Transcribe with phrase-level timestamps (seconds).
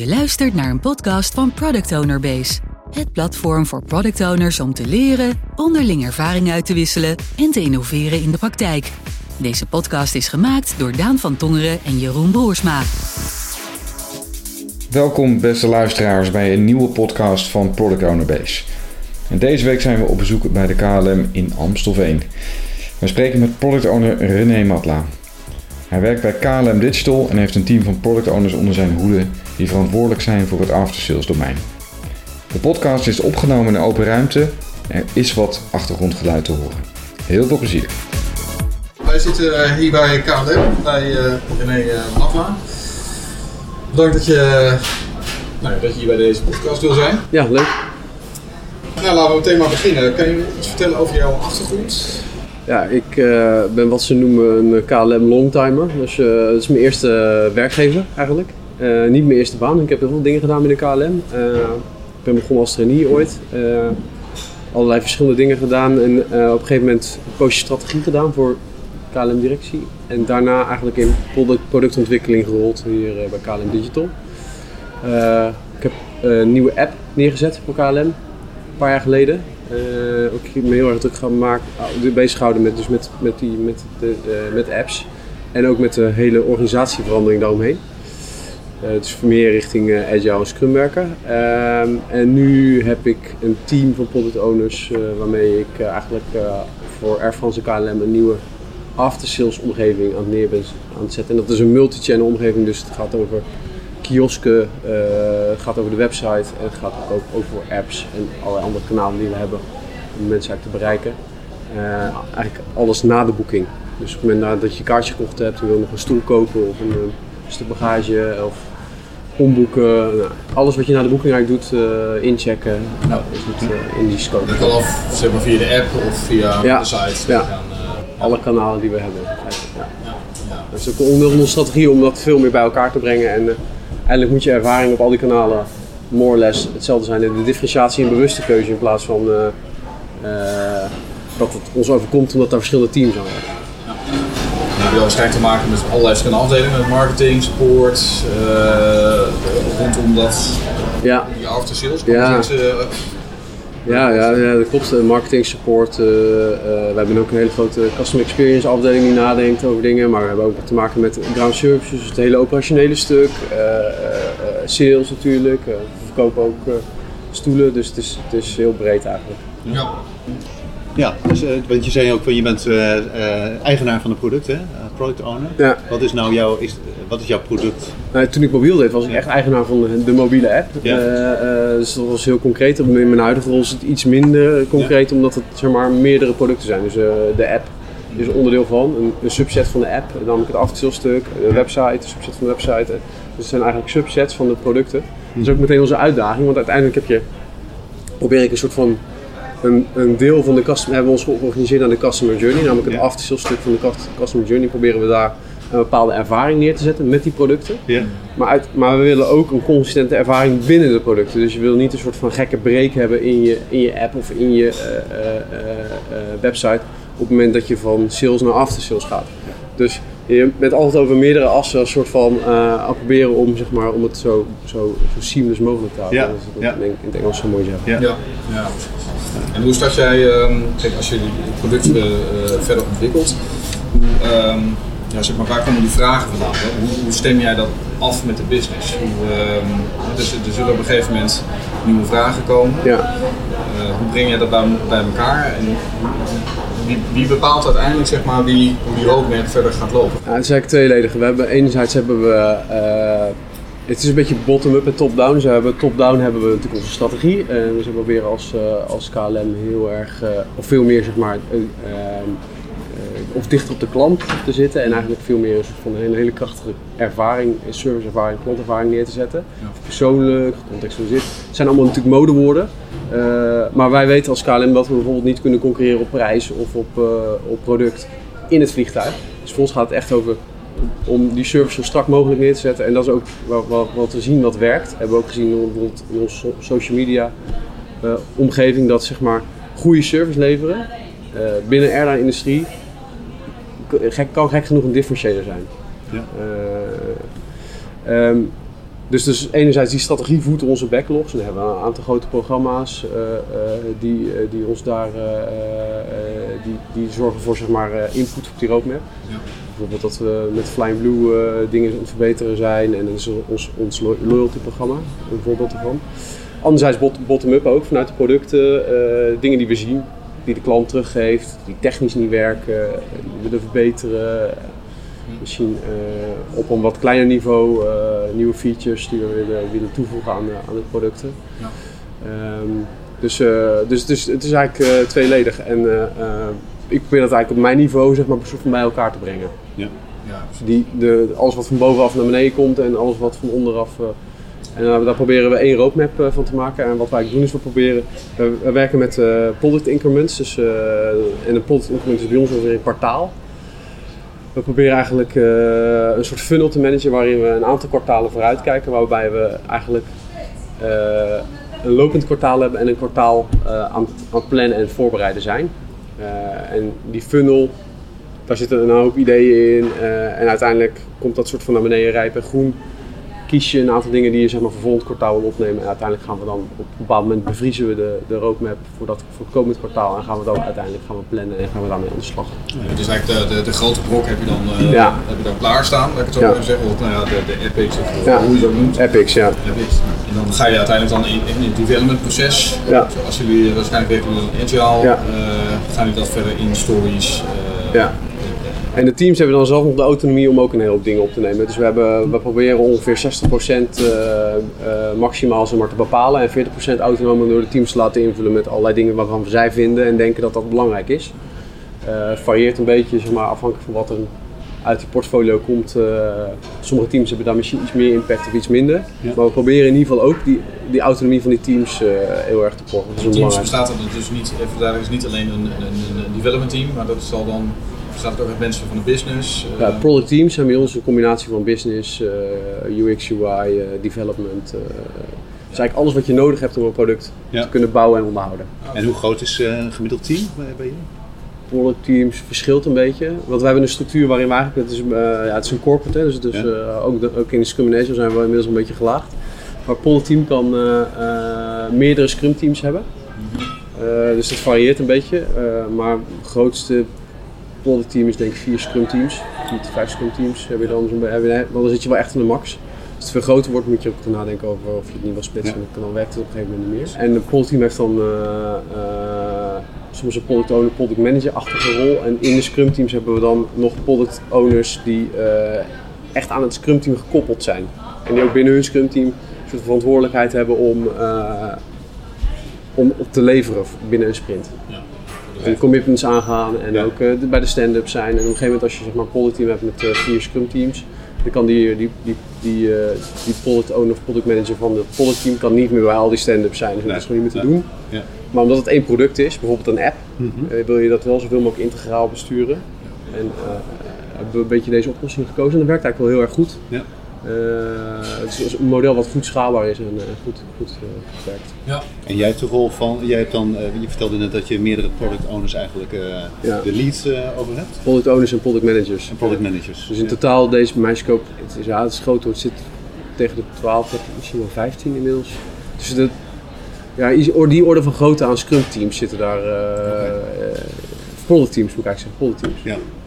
[0.00, 2.60] Je luistert naar een podcast van Product Owner Base.
[2.90, 7.60] Het platform voor product owners om te leren, onderling ervaring uit te wisselen en te
[7.60, 8.92] innoveren in de praktijk.
[9.36, 12.82] Deze podcast is gemaakt door Daan van Tongeren en Jeroen Broersma.
[14.90, 18.62] Welkom beste luisteraars bij een nieuwe podcast van Product Owner Base.
[19.28, 22.22] En deze week zijn we op bezoek bij de KLM in Amstelveen.
[22.98, 25.04] We spreken met product owner René Matla.
[25.88, 29.26] Hij werkt bij KLM Digital en heeft een team van product owners onder zijn hoede
[29.60, 31.56] die verantwoordelijk zijn voor het aftersales domein.
[32.52, 34.48] De podcast is opgenomen in een open ruimte.
[34.88, 36.78] Er is wat achtergrondgeluid te horen.
[37.24, 37.86] Heel veel plezier.
[39.04, 42.56] Wij zitten eh, hier bij KLM, bij uh, René uh, Matla.
[43.90, 44.72] Bedankt dat je,
[45.60, 47.18] nou, dat je hier bij deze podcast wil zijn.
[47.30, 47.68] Ja, leuk.
[49.02, 50.14] Nou, laten we meteen maar beginnen.
[50.14, 52.22] Kan je iets vertellen over jouw achtergrond?
[52.64, 55.88] Ja, ik uh, ben wat ze noemen een KLM longtimer.
[55.98, 58.48] Dus uh, dat is mijn eerste werkgever eigenlijk.
[58.80, 59.80] Uh, niet mijn eerste baan.
[59.80, 61.22] Ik heb heel veel dingen gedaan bij de KLM.
[62.18, 63.38] ik ben begonnen als trainee ooit.
[64.72, 66.00] allerlei verschillende dingen gedaan.
[66.00, 68.56] En op een gegeven moment een poosje strategie gedaan voor
[69.12, 69.86] KLM directie.
[70.06, 74.08] En daarna eigenlijk in product, productontwikkeling gerold hier bij KLM Digital.
[75.76, 77.96] ik heb een nieuwe app neergezet voor KLM.
[77.96, 78.14] Een
[78.78, 79.42] paar jaar geleden.
[79.72, 81.64] Uh, ook me heel erg druk maken,
[82.14, 84.14] bezig houden met, dus met, met, die, met, de,
[84.54, 85.06] met apps.
[85.52, 87.78] En ook met de hele organisatieverandering daaromheen.
[88.84, 91.16] Uh, dus meer richting Agile en Scrum werken.
[91.26, 96.24] Ehm, en nu heb ik een team van product owners waarmee ik eigenlijk
[96.98, 98.34] voor Air France en KLM een nieuwe
[98.94, 100.62] after-sales omgeving aan het neer ben
[100.96, 101.34] aan het zetten.
[101.34, 103.42] En dat is een multi-channel omgeving, dus het gaat over
[104.00, 104.68] kiosken,
[105.50, 106.26] het gaat over de website
[106.58, 109.58] en het gaat ook over apps en allerlei andere kanalen die we hebben
[110.20, 111.12] om mensen eigenlijk te bereiken.
[112.34, 113.66] Eigenlijk alles na de boeking.
[113.98, 116.20] Dus op het moment dat je een kaartje gekocht hebt, je wil nog een stoel
[116.24, 117.12] kopen of een, een
[117.48, 118.69] stuk bagage of
[119.36, 120.16] omboeken.
[120.16, 124.08] Nou, alles wat je na de boeking eigenlijk doet, uh, inchecken, nou, is het, in
[124.08, 124.46] die scope.
[124.46, 126.78] Dat kan of zeg maar, via de app of via ja.
[126.78, 127.32] de site.
[127.32, 127.40] Ja.
[127.40, 127.58] Gaan,
[128.18, 129.22] Alle kanalen die we hebben.
[129.76, 129.86] Ja.
[130.70, 132.98] Dat is ook een onderdeel van onze strategie om dat veel meer bij elkaar te
[132.98, 133.34] brengen.
[133.34, 133.56] En,
[134.10, 135.64] Eigenlijk moet je ervaring op al die kanalen
[136.08, 137.20] more or less hetzelfde zijn.
[137.20, 139.34] De differentiatie en bewuste keuze in plaats van uh,
[140.24, 140.84] uh,
[141.38, 143.24] dat het ons overkomt omdat er verschillende teams zijn.
[143.86, 143.92] Ja.
[144.76, 148.02] Dan heb je waarschijnlijk te maken met allerlei verschillende afdelingen, met marketing, support,
[148.40, 148.89] uh,
[149.78, 150.48] rondom dat,
[151.02, 151.26] ja.
[151.38, 152.02] die after sales.
[152.06, 152.40] Ja.
[153.86, 155.02] Ja, ja, ja, dat klopt.
[155.02, 155.98] Marketing, support.
[155.98, 156.10] Uh, uh,
[156.62, 160.10] we hebben ook een hele grote customer experience afdeling die nadenkt over dingen.
[160.10, 163.30] Maar we hebben ook te maken met ground services, dus het hele operationele stuk.
[163.52, 163.58] Uh,
[164.64, 165.64] sales natuurlijk.
[165.64, 166.82] we verkopen ook
[167.30, 169.40] stoelen, dus het is, het is heel breed eigenlijk.
[169.62, 169.90] Ja.
[170.94, 172.66] Ja, dus, want je zei ook, je bent
[173.62, 174.58] eigenaar van het product, hè?
[175.00, 175.50] Product owner.
[175.56, 175.76] Ja.
[175.90, 176.76] Wat is nou jouw, is,
[177.08, 177.92] wat is jouw product?
[178.12, 180.68] Nou, toen ik mobiel deed was ik echt eigenaar van de, de mobiele app.
[180.82, 180.98] Ja.
[180.98, 182.78] Uh, uh, dus dat was heel concreet.
[182.78, 185.16] In mijn huidige rol is het iets minder concreet, ja.
[185.16, 186.82] omdat het zeg maar, meerdere producten zijn.
[186.82, 187.04] Dus uh,
[187.36, 187.66] de app
[188.16, 190.10] is een onderdeel van, een, een subset van de app.
[190.24, 192.86] Dan het after stuk, de website, een subset van de website.
[192.86, 192.98] Dus
[193.36, 195.02] het zijn eigenlijk subsets van de producten.
[195.34, 197.20] Dat is ook meteen onze uitdaging, want uiteindelijk heb je,
[198.18, 198.98] probeer ik een soort van
[199.62, 202.86] een, een, deel van de customer hebben we ons georganiseerd aan de customer journey, namelijk
[202.86, 203.36] het ja.
[203.36, 204.68] stuk van de customer journey.
[204.68, 205.34] Proberen we daar
[205.70, 207.76] een bepaalde ervaring neer te zetten met die producten.
[207.84, 208.02] Ja.
[208.36, 211.40] Maar, uit, maar we willen ook een consistente ervaring binnen de producten.
[211.40, 214.14] Dus je wil niet een soort van gekke break hebben in je, in je app
[214.14, 215.34] of in je uh, uh,
[216.12, 216.80] uh, website
[217.12, 219.26] op het moment dat je van sales naar after sales gaat.
[219.74, 220.00] Dus
[220.30, 224.02] je bent altijd over meerdere assen een soort van uh, proberen om, zeg maar, om
[224.02, 226.20] het zo, zo, zo seamless mogelijk te houden.
[226.20, 226.26] Ja.
[226.26, 226.72] Dat is wat Ja.
[226.72, 227.92] ik denk in het Engels zo mooi zeggen.
[227.92, 227.98] Ja.
[228.00, 228.16] Ja.
[228.54, 228.66] ja.
[229.52, 232.12] En hoe start jij, um, kijk, als je die producten uh,
[232.60, 233.36] verder ontwikkelt,
[233.92, 234.02] hoe,
[234.52, 234.76] um,
[235.14, 236.54] ja, zeg maar, waar komen die vragen vandaan?
[236.54, 236.86] Hè?
[236.86, 237.68] Hoe, hoe stem jij dat
[237.98, 238.96] af met de business?
[238.96, 239.68] Hoe, um,
[240.16, 241.44] dus, er zullen op een gegeven moment
[241.86, 242.74] nieuwe vragen komen.
[242.84, 242.98] Ja.
[242.98, 245.44] Uh, hoe breng jij dat bij, bij elkaar?
[245.44, 245.76] En
[246.86, 250.18] wie, wie bepaalt uiteindelijk zeg maar, wie, hoe die roadmap verder gaat lopen?
[250.24, 251.12] Ja, het is eigenlijk tweeledig.
[251.12, 253.36] We hebben, enerzijds hebben we, uh,
[253.86, 255.34] het is een beetje bottom-up en top-down.
[255.38, 257.46] Dus top-down hebben we natuurlijk onze strategie.
[257.48, 260.22] En dus we proberen als, uh, als KLM heel erg,
[260.54, 261.38] of veel meer zeg maar,
[263.32, 264.82] of dichter op de klant te zitten.
[264.84, 269.10] En eigenlijk veel meer een soort van een hele krachtige ervaring, serviceervaring, klantervaring neer te
[269.10, 269.44] zetten.
[269.60, 269.68] Ja.
[269.84, 271.24] Persoonlijk, gecontextualiseerd.
[271.50, 272.68] Het zijn allemaal natuurlijk modewoorden.
[273.12, 276.74] Uh, maar wij weten als KLM dat we bijvoorbeeld niet kunnen concurreren op prijs of
[276.74, 277.04] op, uh,
[277.46, 278.08] op product
[278.48, 279.14] in het vliegtuig.
[279.42, 280.36] Dus voor ons gaat het echt over
[281.04, 282.86] om die service zo strak mogelijk neer te zetten.
[282.86, 283.22] En dat is ook
[283.94, 284.90] wat, we zien wat werkt.
[284.90, 287.32] Hebben we ook gezien bijvoorbeeld in onze social media
[288.04, 289.42] uh, omgeving dat zeg maar
[289.74, 290.86] goede service leveren
[291.68, 292.66] binnen de airline-industrie
[293.98, 295.66] gek, kan gek genoeg een differentiator zijn.
[296.10, 296.24] Ja.
[298.06, 298.50] Uh, um,
[299.10, 301.32] dus, dus enerzijds die strategie voedt onze backlogs.
[301.32, 303.20] En dan hebben we een aantal grote programma's uh,
[303.98, 305.10] die, uh, die ons daar
[306.64, 309.00] die, die zorgen voor zeg maar, input op die roadmap.
[309.28, 309.36] Ja.
[309.66, 311.32] Bijvoorbeeld dat we met Flying Blue
[311.70, 314.94] dingen aan het verbeteren zijn en dat is ons, ons loyalty programma,
[315.32, 316.00] een voorbeeld ervan.
[316.62, 318.82] Anderzijds bottom-up ook vanuit de producten,
[319.40, 320.02] dingen die we zien,
[320.44, 322.88] die de klant teruggeeft, die technisch niet werken,
[323.22, 324.50] die we willen verbeteren
[325.40, 327.90] misschien uh, op een wat kleiner niveau uh,
[328.34, 331.32] nieuwe features die we willen, willen toevoegen aan, aan de producten.
[331.60, 331.70] Ja.
[332.60, 332.86] Um,
[333.20, 335.58] dus, uh, dus, dus het is eigenlijk tweeledig.
[335.58, 335.78] En
[336.88, 339.48] ik probeer dat eigenlijk op mijn niveau zeg maar, van bij elkaar te brengen.
[339.74, 339.88] Ja.
[340.28, 343.90] Ja, die, de, alles wat van bovenaf naar beneden komt en alles wat van onderaf.
[344.74, 346.84] en daar proberen we één roadmap van te maken.
[346.84, 348.02] En wat wij doen is we proberen.
[348.36, 349.20] We, we werken met
[349.58, 350.36] product increments.
[350.36, 350.58] Dus,
[351.46, 353.32] en een product increment is bij ons ongeveer een kwartaal.
[354.52, 358.60] We proberen eigenlijk uh, een soort funnel te managen waarin we een aantal kwartalen vooruit
[358.60, 360.04] kijken, waarbij we eigenlijk
[360.82, 360.88] uh,
[361.84, 365.70] een lopend kwartaal hebben en een kwartaal uh, aan, aan plannen en voorbereiden zijn.
[366.70, 367.68] en die funnel,
[368.44, 369.90] daar zitten een hoop ideeën in
[370.36, 372.74] en uiteindelijk komt dat soort van naar beneden rijpen groen
[373.50, 375.80] kies je een aantal dingen die je zeg maar, voor volgend kwartaal wil opnemen.
[375.82, 379.06] En uiteindelijk gaan we dan op een bepaald moment bevriezen we de, de roadmap voor,
[379.06, 380.16] dat, voor het komend kwartaal.
[380.16, 382.46] En gaan we dan uiteindelijk gaan we plannen en gaan we daarmee aan de slag.
[382.66, 385.14] Ja, dus eigenlijk de, de, de, grote brok heb je dan, uh, ja.
[385.26, 386.62] heb je dan klaarstaan, laat ik het zo ja.
[386.62, 386.86] zeggen.
[386.86, 388.96] Of nou ja, de, de epics of hoe je dat noemt.
[388.96, 389.48] Epics, ja.
[389.48, 389.96] Epics.
[390.28, 392.78] En dan ga je uiteindelijk dan in, in het development proces.
[392.88, 393.08] Ja.
[393.26, 395.14] Als jullie waarschijnlijk weten een agile, uh,
[395.94, 397.42] gaan jullie dat verder in stories.
[397.42, 398.12] Uh, ja.
[398.94, 401.32] En de teams hebben dan zelf nog de autonomie om ook een heleboel dingen op
[401.32, 401.66] te nemen.
[401.66, 403.48] Dus we, hebben, we proberen ongeveer 60%
[404.00, 404.06] uh,
[404.86, 406.66] uh, maximaal zeg maar, te bepalen en
[406.96, 410.16] 40% autonoom door de teams te laten invullen met allerlei dingen waarvan zij vinden en
[410.16, 411.32] denken dat dat belangrijk is.
[412.08, 414.16] Uh, het varieert een beetje zeg maar, afhankelijk van wat er
[414.82, 415.94] uit die portfolio komt.
[415.96, 416.04] Uh,
[416.80, 419.02] sommige teams hebben daar misschien iets meer impact of iets minder.
[419.36, 420.60] Maar we proberen in ieder geval ook die,
[420.90, 423.10] die autonomie van die teams uh, heel erg te volgen.
[423.14, 426.32] Dat is teams bestaat er dus niet, even daar is niet alleen een, een, een
[426.36, 427.72] development team, maar dat zal dan
[428.12, 429.66] Bestaat het ook uit mensen van de business?
[429.78, 433.86] Ja, eh, product teams zijn bij ons een combinatie van business, eh, UX, UI, eh,
[434.00, 434.74] development.
[434.74, 434.80] Uh,
[435.68, 438.66] dus eigenlijk alles wat je nodig hebt om een product te kunnen bouwen en onderhouden.
[438.94, 440.92] En hoe groot is een gemiddeld team bij, bij je?
[441.68, 443.32] Product teams verschilt een beetje.
[443.46, 446.18] Want we hebben een structuur waarin we eigenlijk, het is, ja, het is een corporate,
[446.18, 446.98] hè, dus, dus ja.
[447.04, 449.32] ook, de, ook in de Scrum zijn we inmiddels een beetje gelaagd.
[449.86, 450.70] Maar product team kan
[451.96, 453.02] meerdere Scrum teams hebben.
[454.02, 455.38] Uh, dus dat varieert een beetje.
[455.38, 457.04] Uh, maar het grootste
[457.82, 459.42] product team is denk ik vier scrum teams.
[459.66, 461.24] Vier tot vijf scrum teams heb je dan zo'n
[461.72, 462.78] dan zit je wel echt in de max.
[463.16, 465.42] Als het veel groter wordt, moet je ook nadenken over of je het niet wil
[465.42, 465.86] splitsen.
[465.94, 466.00] Ja.
[466.00, 467.24] Dan werkt het op een gegeven moment niet meer.
[467.24, 468.24] En de product team heeft dan uh,
[468.96, 469.76] uh,
[470.10, 472.24] soms een product owner, product manager-achtige rol.
[472.24, 475.74] En in de scrum teams hebben we dan nog product owners die uh,
[476.32, 477.86] echt aan het scrum team gekoppeld zijn.
[478.24, 479.32] En die ook binnen hun scrum team
[479.70, 481.08] de verantwoordelijkheid hebben om,
[482.94, 484.70] om op te leveren binnen een sprint.
[485.64, 488.30] En commitments aangaan en ook uh, bij de stand-up zijn.
[488.30, 490.14] En op een gegeven moment als je zeg maar een product team hebt met uh,
[490.14, 491.04] vier scrum teams,
[491.42, 492.96] dan kan die, die, die, die, uh,
[493.44, 496.28] die product owner of product manager van het product team kan niet meer bij al
[496.28, 496.94] die stand-ups zijn.
[496.94, 497.84] Dus dat is gewoon niet meer te doen.
[498.08, 498.22] Ja.
[498.50, 500.84] Maar omdat het één product is, bijvoorbeeld een app, mm -hmm.
[500.86, 502.82] wil je dat wel zoveel mogelijk integraal besturen.
[503.36, 503.50] En
[504.32, 506.78] hebben we een beetje deze oplossing gekozen en dat werkt eigenlijk wel heel erg goed.
[507.46, 507.52] Uh,
[508.20, 511.72] het is een model wat goed schaalbaar is en uh, goed, goed uh, werkt.
[511.84, 512.02] Ja.
[512.26, 515.08] En jij hebt de rol van, jij hebt dan, je vertelde net dat je meerdere
[515.18, 516.12] product owners eigenlijk
[516.60, 516.80] ja.
[516.80, 517.26] de leads
[517.58, 517.98] over hebt.
[518.02, 519.30] Product owners en product managers.
[519.30, 520.06] En product managers.
[520.08, 522.72] Dus in totaal deze bij mijn scope, het is, ja, het is groot het zit
[523.36, 525.48] tegen de 12, misschien wel 15 inmiddels.
[525.96, 526.28] Dus de,
[527.14, 527.30] ja,
[527.66, 530.40] die orde van grootte aan scrum teams zitten daar, okay.
[531.46, 532.82] product teams moet ik eigenlijk zeggen, product teams.
[532.82, 533.19] Ja.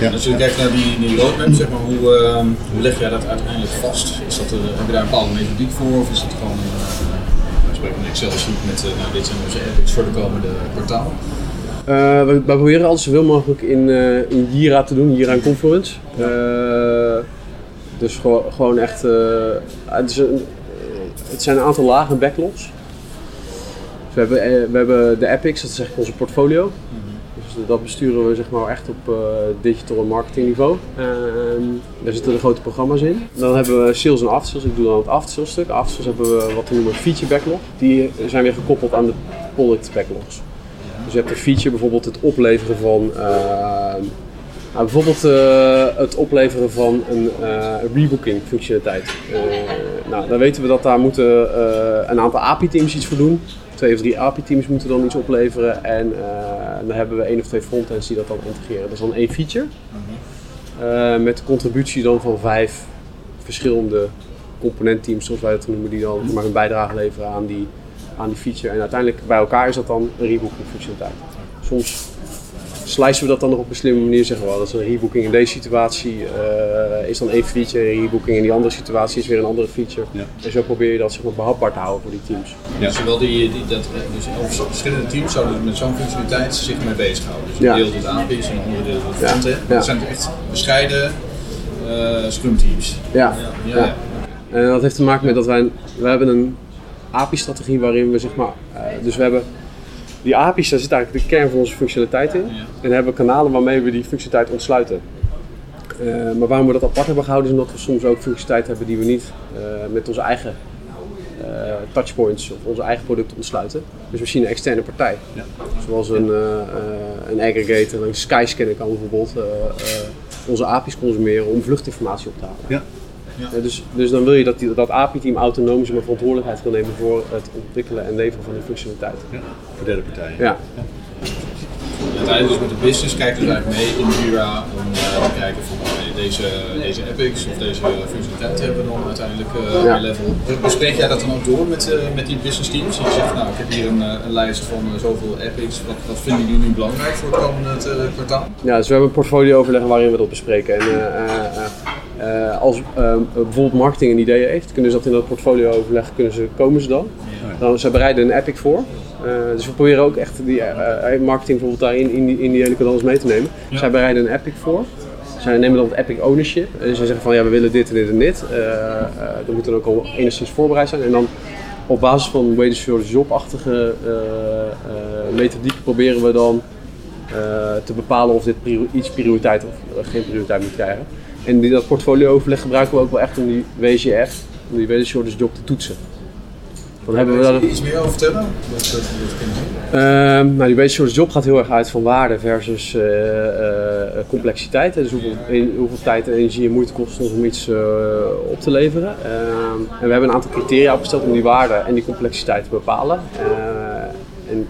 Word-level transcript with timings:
Ja. 0.00 0.10
Als 0.10 0.24
je 0.24 0.36
kijkt 0.36 0.58
naar 0.58 0.70
die, 0.70 1.08
die 1.08 1.20
roadmap, 1.20 1.52
zeg 1.52 1.68
maar, 1.68 1.80
hoe, 1.80 2.18
uh, 2.18 2.36
hoe 2.72 2.82
leg 2.82 2.98
jij 2.98 3.10
dat 3.10 3.26
uiteindelijk 3.26 3.72
vast? 3.72 4.20
Is 4.26 4.36
dat, 4.36 4.46
uh, 4.52 4.58
heb 4.78 4.86
je 4.86 4.92
daar 4.92 5.02
een 5.02 5.08
bepaalde 5.08 5.34
methodiek 5.34 5.70
voor 5.70 6.00
of 6.00 6.10
is 6.10 6.20
het 6.20 6.32
gewoon 6.40 6.58
uh, 7.82 7.98
een 7.98 8.08
Excel 8.08 8.30
sheet 8.30 8.54
met 8.66 8.84
uh, 8.84 9.00
nou, 9.00 9.12
dit 9.12 9.26
zijn 9.26 9.38
onze 9.44 9.58
epics 9.58 9.92
voor 9.92 10.04
de 10.04 10.20
komende 10.20 10.48
kwartaal? 10.74 11.12
Uh, 11.88 12.24
we, 12.26 12.32
we, 12.32 12.40
proberen 12.40 12.86
alles 12.86 13.02
zoveel 13.02 13.24
mogelijk 13.24 13.62
in, 13.62 13.88
uh, 13.88 14.30
in 14.30 14.48
Jira 14.52 14.82
te 14.82 14.94
doen, 14.94 15.14
Jira 15.14 15.32
en 15.32 15.42
Confluence. 15.42 15.94
Uh, 16.18 17.24
dus 17.98 18.16
gewoon, 18.16 18.52
gewoon 18.52 18.78
echt, 18.78 19.02
het, 19.84 20.10
is 20.10 20.16
een, 20.16 20.44
het 21.30 21.42
zijn 21.42 21.56
een 21.56 21.62
aantal 21.62 21.84
lagen 21.84 22.12
en 22.12 22.18
backlogs. 22.18 22.70
Dus 24.14 24.14
we, 24.14 24.20
hebben, 24.20 24.70
we 24.70 24.76
hebben 24.78 25.18
de 25.18 25.28
epics, 25.28 25.62
dat 25.62 25.70
is 25.70 25.78
eigenlijk 25.78 26.08
onze 26.08 26.12
portfolio. 26.12 26.72
Dat 27.66 27.82
besturen 27.82 28.28
we 28.28 28.34
zeg 28.34 28.50
maar 28.50 28.68
echt 28.68 28.88
op 28.88 29.14
uh, 29.14 29.16
digital 29.60 30.04
marketing 30.04 30.46
niveau. 30.46 30.76
Uh, 30.98 31.04
daar 32.02 32.12
zitten 32.12 32.32
de 32.32 32.38
grote 32.38 32.60
programma's 32.60 33.00
in. 33.00 33.22
Dan 33.34 33.54
hebben 33.54 33.86
we 33.86 33.94
sales 33.94 34.20
en 34.20 34.28
afsales. 34.28 34.64
Ik 34.64 34.76
doe 34.76 34.84
dan 34.84 34.98
het 34.98 35.08
afsales 35.08 35.50
stuk. 35.50 35.68
Afsales 35.68 36.06
hebben 36.06 36.24
we 36.24 36.54
wat 36.54 36.68
we 36.68 36.74
noemen 36.74 36.94
feature 36.94 37.26
backlog. 37.26 37.58
Die 37.78 38.10
zijn 38.26 38.42
weer 38.42 38.52
gekoppeld 38.52 38.94
aan 38.94 39.06
de 39.06 39.12
product 39.54 39.90
backlogs. 39.94 40.40
Dus 41.04 41.12
je 41.12 41.18
hebt 41.18 41.30
een 41.30 41.36
feature 41.36 41.70
bijvoorbeeld 41.70 42.04
het 42.04 42.18
opleveren 42.20 42.76
van 42.76 43.10
uh, 43.14 43.22
nou, 44.72 44.84
bijvoorbeeld 44.84 45.24
uh, 45.24 45.86
het 45.96 46.14
opleveren 46.14 46.70
van 46.70 47.04
een 47.10 47.30
rebooking 47.94 48.40
functionaliteit. 48.46 49.10
Nou, 50.10 50.28
dan 50.28 50.38
weten 50.38 50.62
we 50.62 50.68
dat 50.68 50.82
daar 50.82 50.98
moeten 50.98 51.26
een 52.10 52.20
aantal 52.20 52.40
API-teams 52.40 52.94
iets 52.94 53.06
voor 53.06 53.16
doen 53.16 53.40
twee 53.78 53.94
of 53.94 54.00
drie 54.00 54.18
API-teams 54.18 54.66
moeten 54.66 54.88
dan 54.88 55.04
iets 55.04 55.14
opleveren. 55.14 55.84
En 55.84 56.12
uh, 56.12 56.18
dan 56.86 56.96
hebben 56.96 57.16
we 57.16 57.22
één 57.22 57.40
of 57.40 57.46
twee 57.46 57.62
frontends 57.62 58.06
die 58.06 58.16
dat 58.16 58.28
dan 58.28 58.38
integreren. 58.46 58.82
Dat 58.82 58.92
is 58.92 58.98
dan 58.98 59.14
één 59.14 59.28
feature. 59.28 59.66
Uh, 60.80 61.24
met 61.24 61.36
de 61.36 61.44
contributie 61.44 62.02
dan 62.02 62.20
van 62.20 62.38
vijf 62.38 62.84
verschillende 63.38 64.08
componentteams, 64.60 65.24
zoals 65.24 65.40
wij 65.40 65.52
dat 65.52 65.68
noemen, 65.68 65.90
die 65.90 66.00
dan 66.00 66.32
maar 66.32 66.44
een 66.44 66.52
bijdrage 66.52 66.94
leveren 66.94 67.28
aan 67.28 67.46
die, 67.46 67.66
aan 68.16 68.28
die 68.28 68.36
feature. 68.36 68.74
En 68.74 68.80
uiteindelijk 68.80 69.26
bij 69.26 69.38
elkaar 69.38 69.68
is 69.68 69.74
dat 69.74 69.86
dan 69.86 70.10
een 70.18 70.26
rebooking 70.26 70.66
functionaliteit. 70.70 71.14
Soms 71.64 72.07
slicen 72.88 73.22
we 73.22 73.28
dat 73.28 73.40
dan 73.40 73.50
nog 73.50 73.58
op 73.58 73.68
een 73.68 73.76
slimme 73.76 74.00
manier. 74.00 74.24
Zeggen 74.24 74.46
we 74.46 74.50
wel, 74.50 74.58
dat 74.58 74.68
is 74.68 74.74
een 74.74 74.86
rebooking 74.86 75.24
in 75.24 75.30
deze 75.30 75.52
situatie 75.52 76.16
uh, 76.16 77.08
is 77.08 77.18
dan 77.18 77.30
één 77.30 77.44
feature. 77.44 77.92
Een 77.92 78.00
rebooking 78.00 78.36
in 78.36 78.42
die 78.42 78.52
andere 78.52 78.74
situatie 78.74 79.22
is 79.22 79.28
weer 79.28 79.38
een 79.38 79.44
andere 79.44 79.68
feature. 79.68 80.06
Ja. 80.10 80.24
En 80.44 80.52
zo 80.52 80.62
probeer 80.62 80.92
je 80.92 80.98
dat 80.98 81.12
zeg 81.12 81.22
maar, 81.22 81.32
behapbaar 81.32 81.72
te 81.72 81.78
houden 81.78 82.02
voor 82.02 82.10
die 82.10 82.20
teams. 82.26 82.54
Ja, 82.78 82.90
zowel 82.90 83.18
die, 83.18 83.52
die, 83.52 83.66
dat, 83.68 83.88
dus 84.14 84.60
verschillende 84.66 85.06
teams 85.06 85.32
zouden 85.32 85.64
met 85.64 85.76
zo'n 85.76 85.94
functionaliteit 85.96 86.54
zich 86.54 86.76
mee 86.84 86.94
bezighouden. 86.94 87.48
Dus 87.48 87.58
een 87.58 87.64
ja. 87.64 87.74
deel 87.74 87.92
doet 87.92 88.06
API's 88.06 88.48
en 88.48 88.56
een 88.56 88.62
andere 88.64 88.84
deel 88.84 89.00
doet 89.06 89.28
frontend. 89.28 89.56
Ja. 89.68 89.74
Dat 89.74 89.84
zijn 89.84 90.06
echt 90.06 90.30
bescheiden 90.50 91.12
uh, 91.86 92.28
scrum 92.28 92.56
teams. 92.56 92.96
Ja. 93.12 93.36
Ja. 93.64 93.94
En 94.50 94.66
dat 94.66 94.82
heeft 94.82 94.94
te 94.94 95.02
maken 95.02 95.26
met 95.26 95.34
dat 95.34 95.46
wij, 95.46 95.70
we 95.98 96.08
hebben 96.08 96.28
een 96.28 96.56
API-strategie 97.10 97.80
waarin 97.80 98.10
we 98.10 98.18
zeg 98.18 98.34
maar, 98.34 98.52
uh, 98.74 98.80
dus 99.02 99.16
we 99.16 99.22
hebben 99.22 99.42
die 100.22 100.36
API's, 100.36 100.68
daar 100.68 100.78
zit 100.78 100.92
eigenlijk 100.92 101.24
de 101.24 101.36
kern 101.36 101.50
van 101.50 101.58
onze 101.58 101.76
functionaliteit 101.76 102.34
in. 102.34 102.44
En 102.80 102.92
hebben 102.92 103.12
we 103.12 103.18
kanalen 103.18 103.52
waarmee 103.52 103.80
we 103.80 103.90
die 103.90 104.04
functionaliteit 104.04 104.52
ontsluiten. 104.52 105.00
Uh, 106.02 106.32
maar 106.38 106.48
waarom 106.48 106.66
we 106.66 106.72
dat 106.72 106.82
apart 106.82 107.06
hebben 107.06 107.24
gehouden, 107.24 107.52
is 107.52 107.58
omdat 107.58 107.72
we 107.72 107.78
soms 107.78 108.04
ook 108.04 108.18
functionaliteit 108.18 108.66
hebben 108.66 108.86
die 108.86 108.98
we 108.98 109.04
niet 109.04 109.32
uh, 109.54 109.60
met 109.92 110.08
onze 110.08 110.20
eigen 110.20 110.54
uh, 111.42 111.46
touchpoints 111.92 112.50
of 112.50 112.56
onze 112.64 112.82
eigen 112.82 113.04
producten 113.04 113.36
ontsluiten. 113.36 113.82
Dus 114.10 114.20
we 114.20 114.26
zien 114.26 114.42
een 114.42 114.48
externe 114.48 114.82
partij. 114.82 115.16
Ja. 115.32 115.44
Zoals 115.86 116.08
een, 116.08 116.28
een 117.28 117.40
aggregator, 117.40 118.06
een 118.06 118.14
Skyscanner 118.14 118.74
kan 118.74 118.88
bijvoorbeeld 118.88 119.32
onze 120.46 120.64
API's 120.64 120.98
consumeren 120.98 121.46
om 121.46 121.62
vluchtinformatie 121.62 122.28
op 122.28 122.38
te 122.38 122.44
halen. 122.44 122.58
Ja. 122.66 122.82
Ja. 123.38 123.60
dus, 123.60 123.82
dus 123.94 124.10
dan 124.10 124.24
wil 124.24 124.34
je 124.34 124.44
dat 124.44 124.58
die, 124.58 124.74
dat 124.74 124.90
API-team 124.90 125.36
autonoom 125.36 125.84
zijn 125.84 126.00
verantwoordelijkheid 126.00 126.62
kan 126.62 126.72
nemen 126.72 126.90
voor 126.98 127.24
het 127.30 127.50
ontwikkelen 127.54 128.06
en 128.06 128.14
leveren 128.16 128.44
van 128.44 128.52
die 128.52 128.62
functionaliteit. 128.62 129.16
Ja. 129.30 129.38
Voor 129.76 129.86
derde 129.86 130.02
partijen. 130.02 130.36
Ja. 130.38 130.56
ja. 130.74 130.82
Uiteindelijk 132.16 132.60
dus 132.60 132.68
met 132.68 132.78
de 132.78 132.86
business 132.86 133.16
kijken 133.16 133.46
we 133.46 133.52
eigenlijk 133.52 133.76
mee 133.80 133.90
in 134.02 134.08
Jira 134.18 134.64
om 134.76 134.92
uh, 134.92 135.24
te 135.24 135.38
kijken 135.38 135.62
van 135.62 135.76
deze, 136.14 136.42
deze 136.80 137.02
epics 137.10 137.46
of 137.50 137.58
deze 137.58 137.80
functionaliteit 138.14 138.60
hebben 138.60 138.84
we 138.84 138.90
dan 138.90 139.02
uiteindelijk 139.06 139.48
uh, 139.54 139.84
ja. 139.84 139.98
level. 139.98 140.24
Bespreek 140.62 140.96
jij 140.96 141.08
dat 141.08 141.20
dan 141.20 141.30
ook 141.30 141.44
door 141.44 141.66
met, 141.66 141.90
uh, 141.92 142.14
met 142.14 142.26
die 142.26 142.38
business 142.42 142.70
teams? 142.70 142.96
Je 142.96 143.02
zegt 143.02 143.34
nou 143.34 143.48
ik 143.48 143.54
heb 143.56 143.70
hier 143.70 143.86
een, 143.86 144.00
een 144.00 144.32
lijst 144.32 144.64
van 144.64 144.82
zoveel 145.00 145.36
epics, 145.40 145.80
wat, 145.86 145.96
wat 146.06 146.18
vinden 146.18 146.46
jullie 146.46 146.66
nu 146.66 146.74
belangrijk 146.74 147.14
voor 147.14 147.30
het 147.30 147.40
komende 147.40 148.08
kwartaal? 148.14 148.46
Ja, 148.62 148.76
dus 148.76 148.86
we 148.86 148.92
hebben 148.92 149.08
een 149.08 149.20
portfolio 149.20 149.58
overleg 149.58 149.82
waarin 149.82 150.10
we 150.10 150.16
dat 150.16 150.28
bespreken. 150.28 150.74
En, 150.80 150.86
uh, 152.20 152.60
als 152.60 152.78
uh, 152.78 153.14
bijvoorbeeld 153.34 153.72
marketing 153.72 154.12
een 154.12 154.18
idee 154.18 154.46
heeft, 154.46 154.72
kunnen 154.72 154.90
ze 154.90 154.96
dat 154.96 155.06
in 155.06 155.12
dat 155.12 155.28
portfolio 155.28 155.70
overleggen, 155.70 156.14
kunnen 156.14 156.32
ze, 156.32 156.48
komen 156.56 156.80
ze 156.80 156.88
dan. 156.88 157.08
dan 157.58 157.78
ze 157.78 157.90
bereiden 157.90 158.24
een 158.24 158.38
epic 158.38 158.56
voor. 158.56 158.82
Uh, 159.24 159.32
dus 159.56 159.66
we 159.66 159.72
proberen 159.72 160.04
ook 160.04 160.16
echt 160.16 160.40
die 160.44 160.62
marketing 161.20 161.58
bijvoorbeeld 161.58 161.80
daarin 161.80 162.10
in 162.10 162.26
die, 162.26 162.38
in 162.38 162.52
die 162.52 162.62
hele 162.62 162.76
canals 162.76 163.02
mee 163.02 163.18
te 163.18 163.26
nemen. 163.26 163.50
Ja. 163.68 163.78
Zij 163.78 163.90
bereiden 163.90 164.24
een 164.24 164.34
epic 164.34 164.52
voor. 164.60 164.84
Zij 165.38 165.56
nemen 165.56 165.76
dan 165.76 165.88
het 165.88 165.98
epic 165.98 166.22
ownership. 166.22 166.68
En 166.80 166.96
ze 166.96 167.06
zeggen 167.06 167.22
van 167.22 167.34
ja, 167.34 167.42
we 167.42 167.48
willen 167.48 167.72
dit 167.72 167.88
en 167.88 167.94
dit 167.94 168.08
en 168.08 168.18
dit. 168.18 168.44
dat 169.46 169.54
moet 169.54 169.64
dan 169.64 169.74
ook 169.74 169.86
al 169.86 170.06
enigszins 170.16 170.50
voorbereid 170.50 170.88
zijn. 170.88 171.02
En 171.02 171.10
dan 171.10 171.26
op 171.86 172.00
basis 172.00 172.30
van 172.30 172.54
Wages 172.54 172.80
for 172.80 173.02
Job-achtige 173.02 173.94
methodiek 175.34 175.74
proberen 175.84 176.22
we 176.22 176.32
dan 176.32 176.62
te 177.84 177.92
bepalen 177.92 178.34
of 178.34 178.44
dit 178.44 178.56
iets 178.92 179.10
prioriteit 179.10 179.64
of 179.64 180.06
geen 180.06 180.24
prioriteit 180.24 180.60
moet 180.60 180.74
krijgen. 180.74 181.06
En 181.44 181.60
die, 181.60 181.70
dat 181.70 181.86
portfolio-overleg 181.86 182.60
gebruiken 182.60 182.96
we 182.96 183.02
ook 183.02 183.10
wel 183.10 183.20
echt 183.20 183.38
om 183.38 183.46
die 183.46 183.64
WGF, 183.76 184.42
om 184.70 184.76
die 184.76 184.86
Weighted 184.86 185.08
Shortage 185.08 185.36
Job 185.36 185.54
te 185.54 185.64
toetsen. 185.64 185.96
Dan 187.04 187.16
hebben 187.16 187.36
we 187.36 187.42
daar 187.42 187.62
iets 187.62 187.82
meer 187.82 187.98
over 187.98 188.10
vertellen? 188.10 188.46
Uh, 189.86 189.92
nou, 190.56 190.66
die 190.66 190.74
Weighted 190.74 190.90
Shortage 190.90 191.16
Job 191.16 191.30
gaat 191.30 191.44
heel 191.44 191.58
erg 191.58 191.70
uit 191.70 191.90
van 191.90 192.02
waarde 192.02 192.38
versus 192.38 192.94
uh, 192.94 193.02
uh, 193.02 194.20
complexiteit. 194.28 194.94
Dus 194.94 195.10
hoeveel, 195.10 195.36
in, 195.48 195.74
hoeveel 195.78 196.02
tijd, 196.02 196.26
energie 196.26 196.66
en 196.66 196.72
moeite 196.72 196.92
kost 196.92 197.18
het 197.18 197.32
om 197.32 197.44
iets 197.44 197.68
op 198.50 198.60
te 198.60 198.70
leveren. 198.70 199.16
Ehm, 199.24 200.00
en 200.00 200.06
we 200.06 200.10
hebben 200.10 200.28
een 200.28 200.34
aantal 200.34 200.50
criteria 200.50 200.94
opgesteld 200.94 201.22
om 201.22 201.32
die 201.32 201.42
waarde 201.42 201.74
en 201.74 201.94
die 201.94 202.04
complexiteit 202.04 202.64
te 202.64 202.70
bepalen. 202.70 203.20
en 204.50 204.66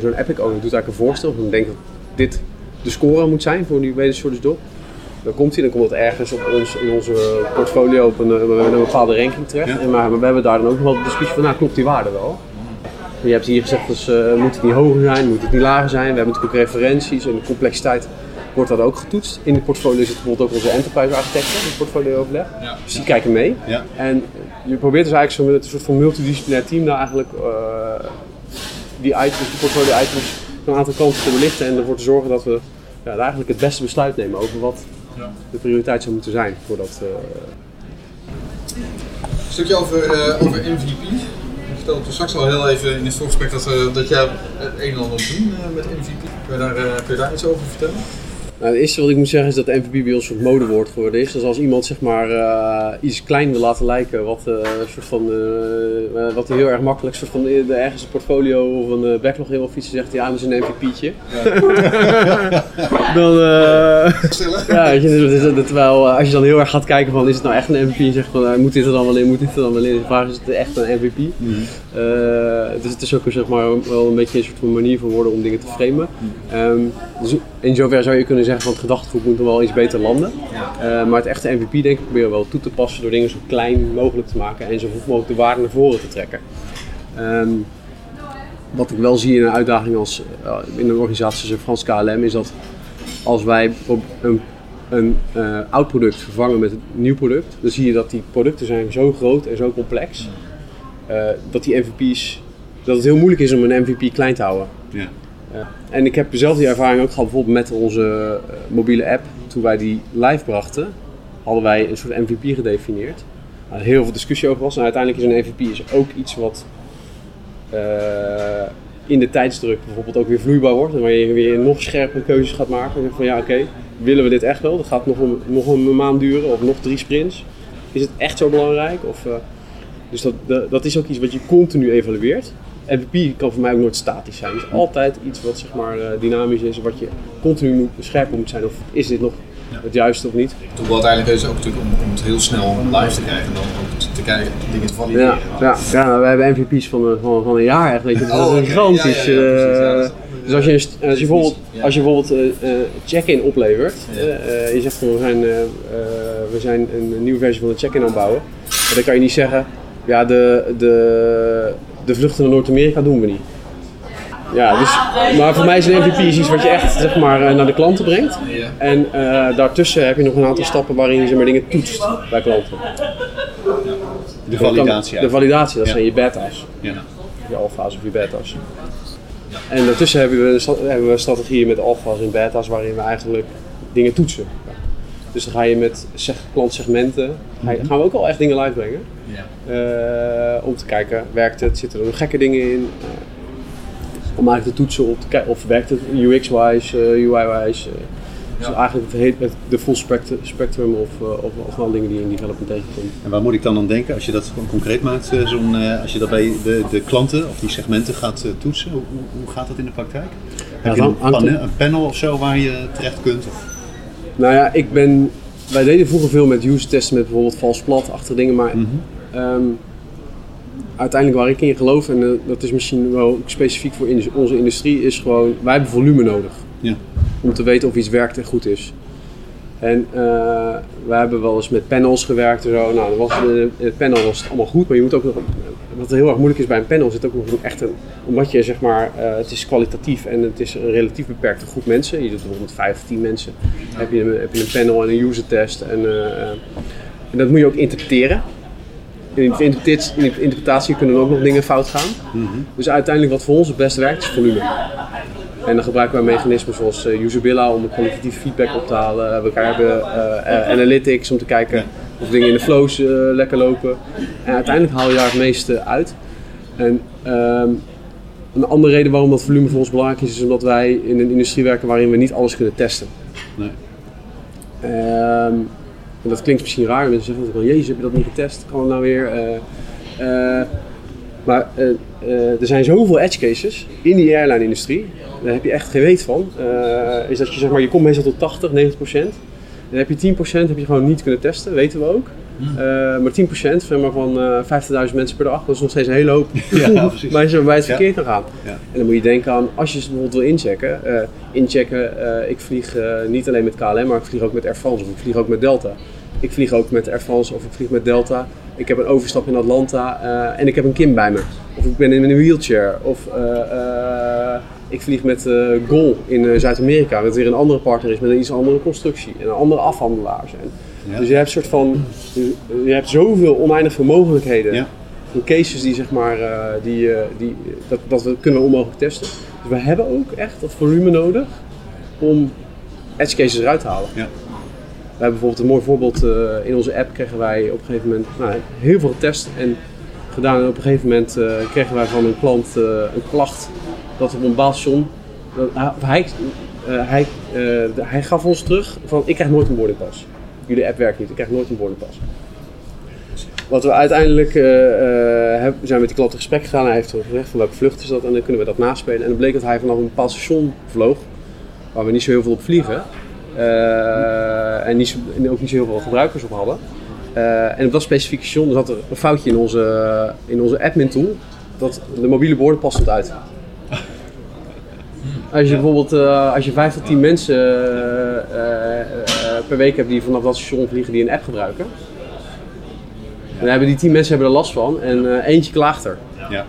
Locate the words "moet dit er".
68.60-68.92, 69.26-69.62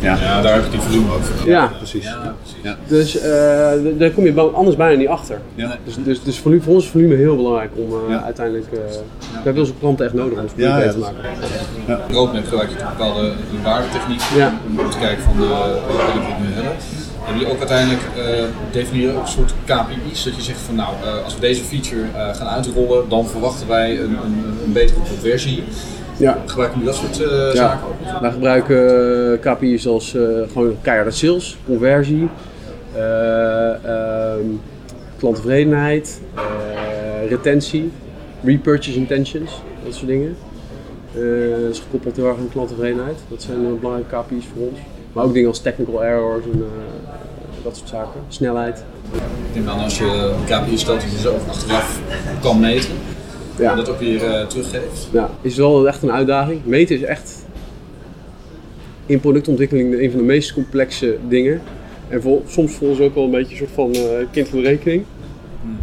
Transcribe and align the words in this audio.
Ja. 0.00 0.16
ja, 0.20 0.42
daar 0.42 0.54
heb 0.54 0.64
ik 0.64 0.70
die 0.70 0.80
volume 0.80 1.12
over. 1.12 1.48
Ja, 1.48 1.72
precies. 1.76 2.04
Ja, 2.04 2.34
precies. 2.42 2.62
Ja. 2.62 2.76
Dus 2.86 3.18
daar 3.98 4.10
kom 4.10 4.24
je 4.24 4.40
anders 4.40 4.76
bijna 4.76 4.98
niet 4.98 5.08
achter. 5.08 5.40
Ja. 5.54 5.78
Dus, 5.84 5.94
dus, 6.04 6.22
dus 6.22 6.38
volume, 6.38 6.62
voor 6.62 6.74
ons 6.74 6.84
is 6.84 6.90
volume 6.90 7.14
heel 7.14 7.36
belangrijk 7.36 7.70
om 7.76 8.12
uiteindelijk. 8.24 8.66
we 8.70 9.00
hebben 9.44 9.62
onze 9.62 9.74
klanten 9.78 10.04
echt 10.04 10.14
nodig 10.14 10.38
om 10.38 10.44
het 10.44 10.52
volume 10.52 10.76
beter 10.76 10.92
te 10.92 10.98
maken. 10.98 11.16
Ja. 11.86 12.00
Roadmap 12.10 12.44
gebruik 12.44 12.70
je 12.70 12.78
een 12.78 12.86
bepaalde 12.96 13.32
waardetechniek 13.62 14.20
ja. 14.36 14.52
om 14.78 14.90
te 14.90 14.98
kijken 14.98 15.24
van 15.24 15.36
de 15.36 15.46
wat 15.86 15.96
we 15.96 16.46
nu 16.46 16.52
hebben. 16.52 16.72
Hebben 17.28 17.46
jullie 17.46 17.54
ook 17.54 17.68
uiteindelijk 17.68 18.02
uh, 18.16 18.44
definiëren 18.72 19.16
ook 19.16 19.22
een 19.22 19.28
soort 19.28 19.54
KPI's? 19.64 20.24
Dat 20.24 20.36
je 20.36 20.42
zegt 20.42 20.60
van 20.60 20.74
nou, 20.74 20.94
uh, 21.04 21.24
als 21.24 21.34
we 21.34 21.40
deze 21.40 21.62
feature 21.62 22.00
uh, 22.00 22.34
gaan 22.34 22.46
uitrollen, 22.46 23.08
dan 23.08 23.26
verwachten 23.26 23.68
wij 23.68 24.00
een, 24.00 24.16
een, 24.24 24.58
een 24.64 24.72
betere 24.72 25.00
conversie. 25.08 25.64
Ja. 26.18 26.38
Gebruiken 26.46 26.78
jullie 26.78 26.94
dat 26.94 27.02
soort 27.04 27.16
ja. 27.16 27.54
zaken 27.54 27.86
ook? 27.86 28.20
Wij 28.20 28.30
gebruiken 28.30 29.40
KPI's 29.40 29.86
als 29.86 30.16
gewoon 30.52 30.76
keiharde 30.82 31.10
sales, 31.10 31.58
conversie, 31.66 32.28
um, 32.96 34.60
klanttevredenheid, 35.18 36.20
retentie, 37.28 37.92
repurchase 38.44 38.96
intentions, 38.96 39.62
dat 39.84 39.94
soort 39.94 40.06
dingen. 40.06 40.36
dat 41.12 41.70
is 41.70 41.78
gekoppeld 41.78 42.16
heel 42.16 42.26
erg 42.26 42.36
aan 42.36 42.48
klanttevredenheid. 42.52 43.18
Dat 43.28 43.42
zijn 43.42 43.78
belangrijke 43.80 44.16
KPI's 44.16 44.44
voor 44.54 44.68
ons. 44.68 44.78
Maar 45.12 45.24
ook 45.24 45.32
dingen 45.32 45.48
als 45.48 45.60
technical 45.60 46.04
errors 46.04 46.44
en 46.44 46.64
dat 47.62 47.76
soort 47.76 47.88
zaken. 47.88 48.20
Snelheid. 48.28 48.84
Ik 49.12 49.52
denk 49.52 49.66
dan 49.66 49.78
als 49.78 49.98
je 49.98 50.04
een 50.04 50.44
KPI 50.44 50.78
stelt 50.78 51.00
die 51.00 51.10
je 51.10 51.18
zo 51.18 51.36
achteraf 51.48 52.00
kan 52.40 52.60
meten. 52.60 52.90
Ja. 53.58 53.70
En 53.70 53.76
dat 53.76 53.88
ook 53.88 53.98
weer 53.98 54.24
uh, 54.24 54.46
teruggeeft. 54.46 55.08
Ja, 55.12 55.30
is 55.40 55.56
wel 55.56 55.88
echt 55.88 56.02
een 56.02 56.12
uitdaging. 56.12 56.60
Meten 56.64 56.96
is 56.96 57.02
echt 57.02 57.46
in 59.06 59.20
productontwikkeling 59.20 60.00
een 60.00 60.10
van 60.10 60.20
de 60.20 60.26
meest 60.26 60.52
complexe 60.52 61.16
dingen. 61.28 61.60
En 62.08 62.22
vol, 62.22 62.42
soms 62.46 62.72
voelen 62.72 62.96
ze 62.96 63.02
ook 63.02 63.14
wel 63.14 63.24
een 63.24 63.30
beetje 63.30 63.50
een 63.50 63.56
soort 63.56 63.70
van 63.70 63.94
uh, 63.94 64.26
kind 64.30 64.48
van 64.48 64.58
de 64.58 64.68
rekening. 64.68 65.04
Hmm. 65.62 65.78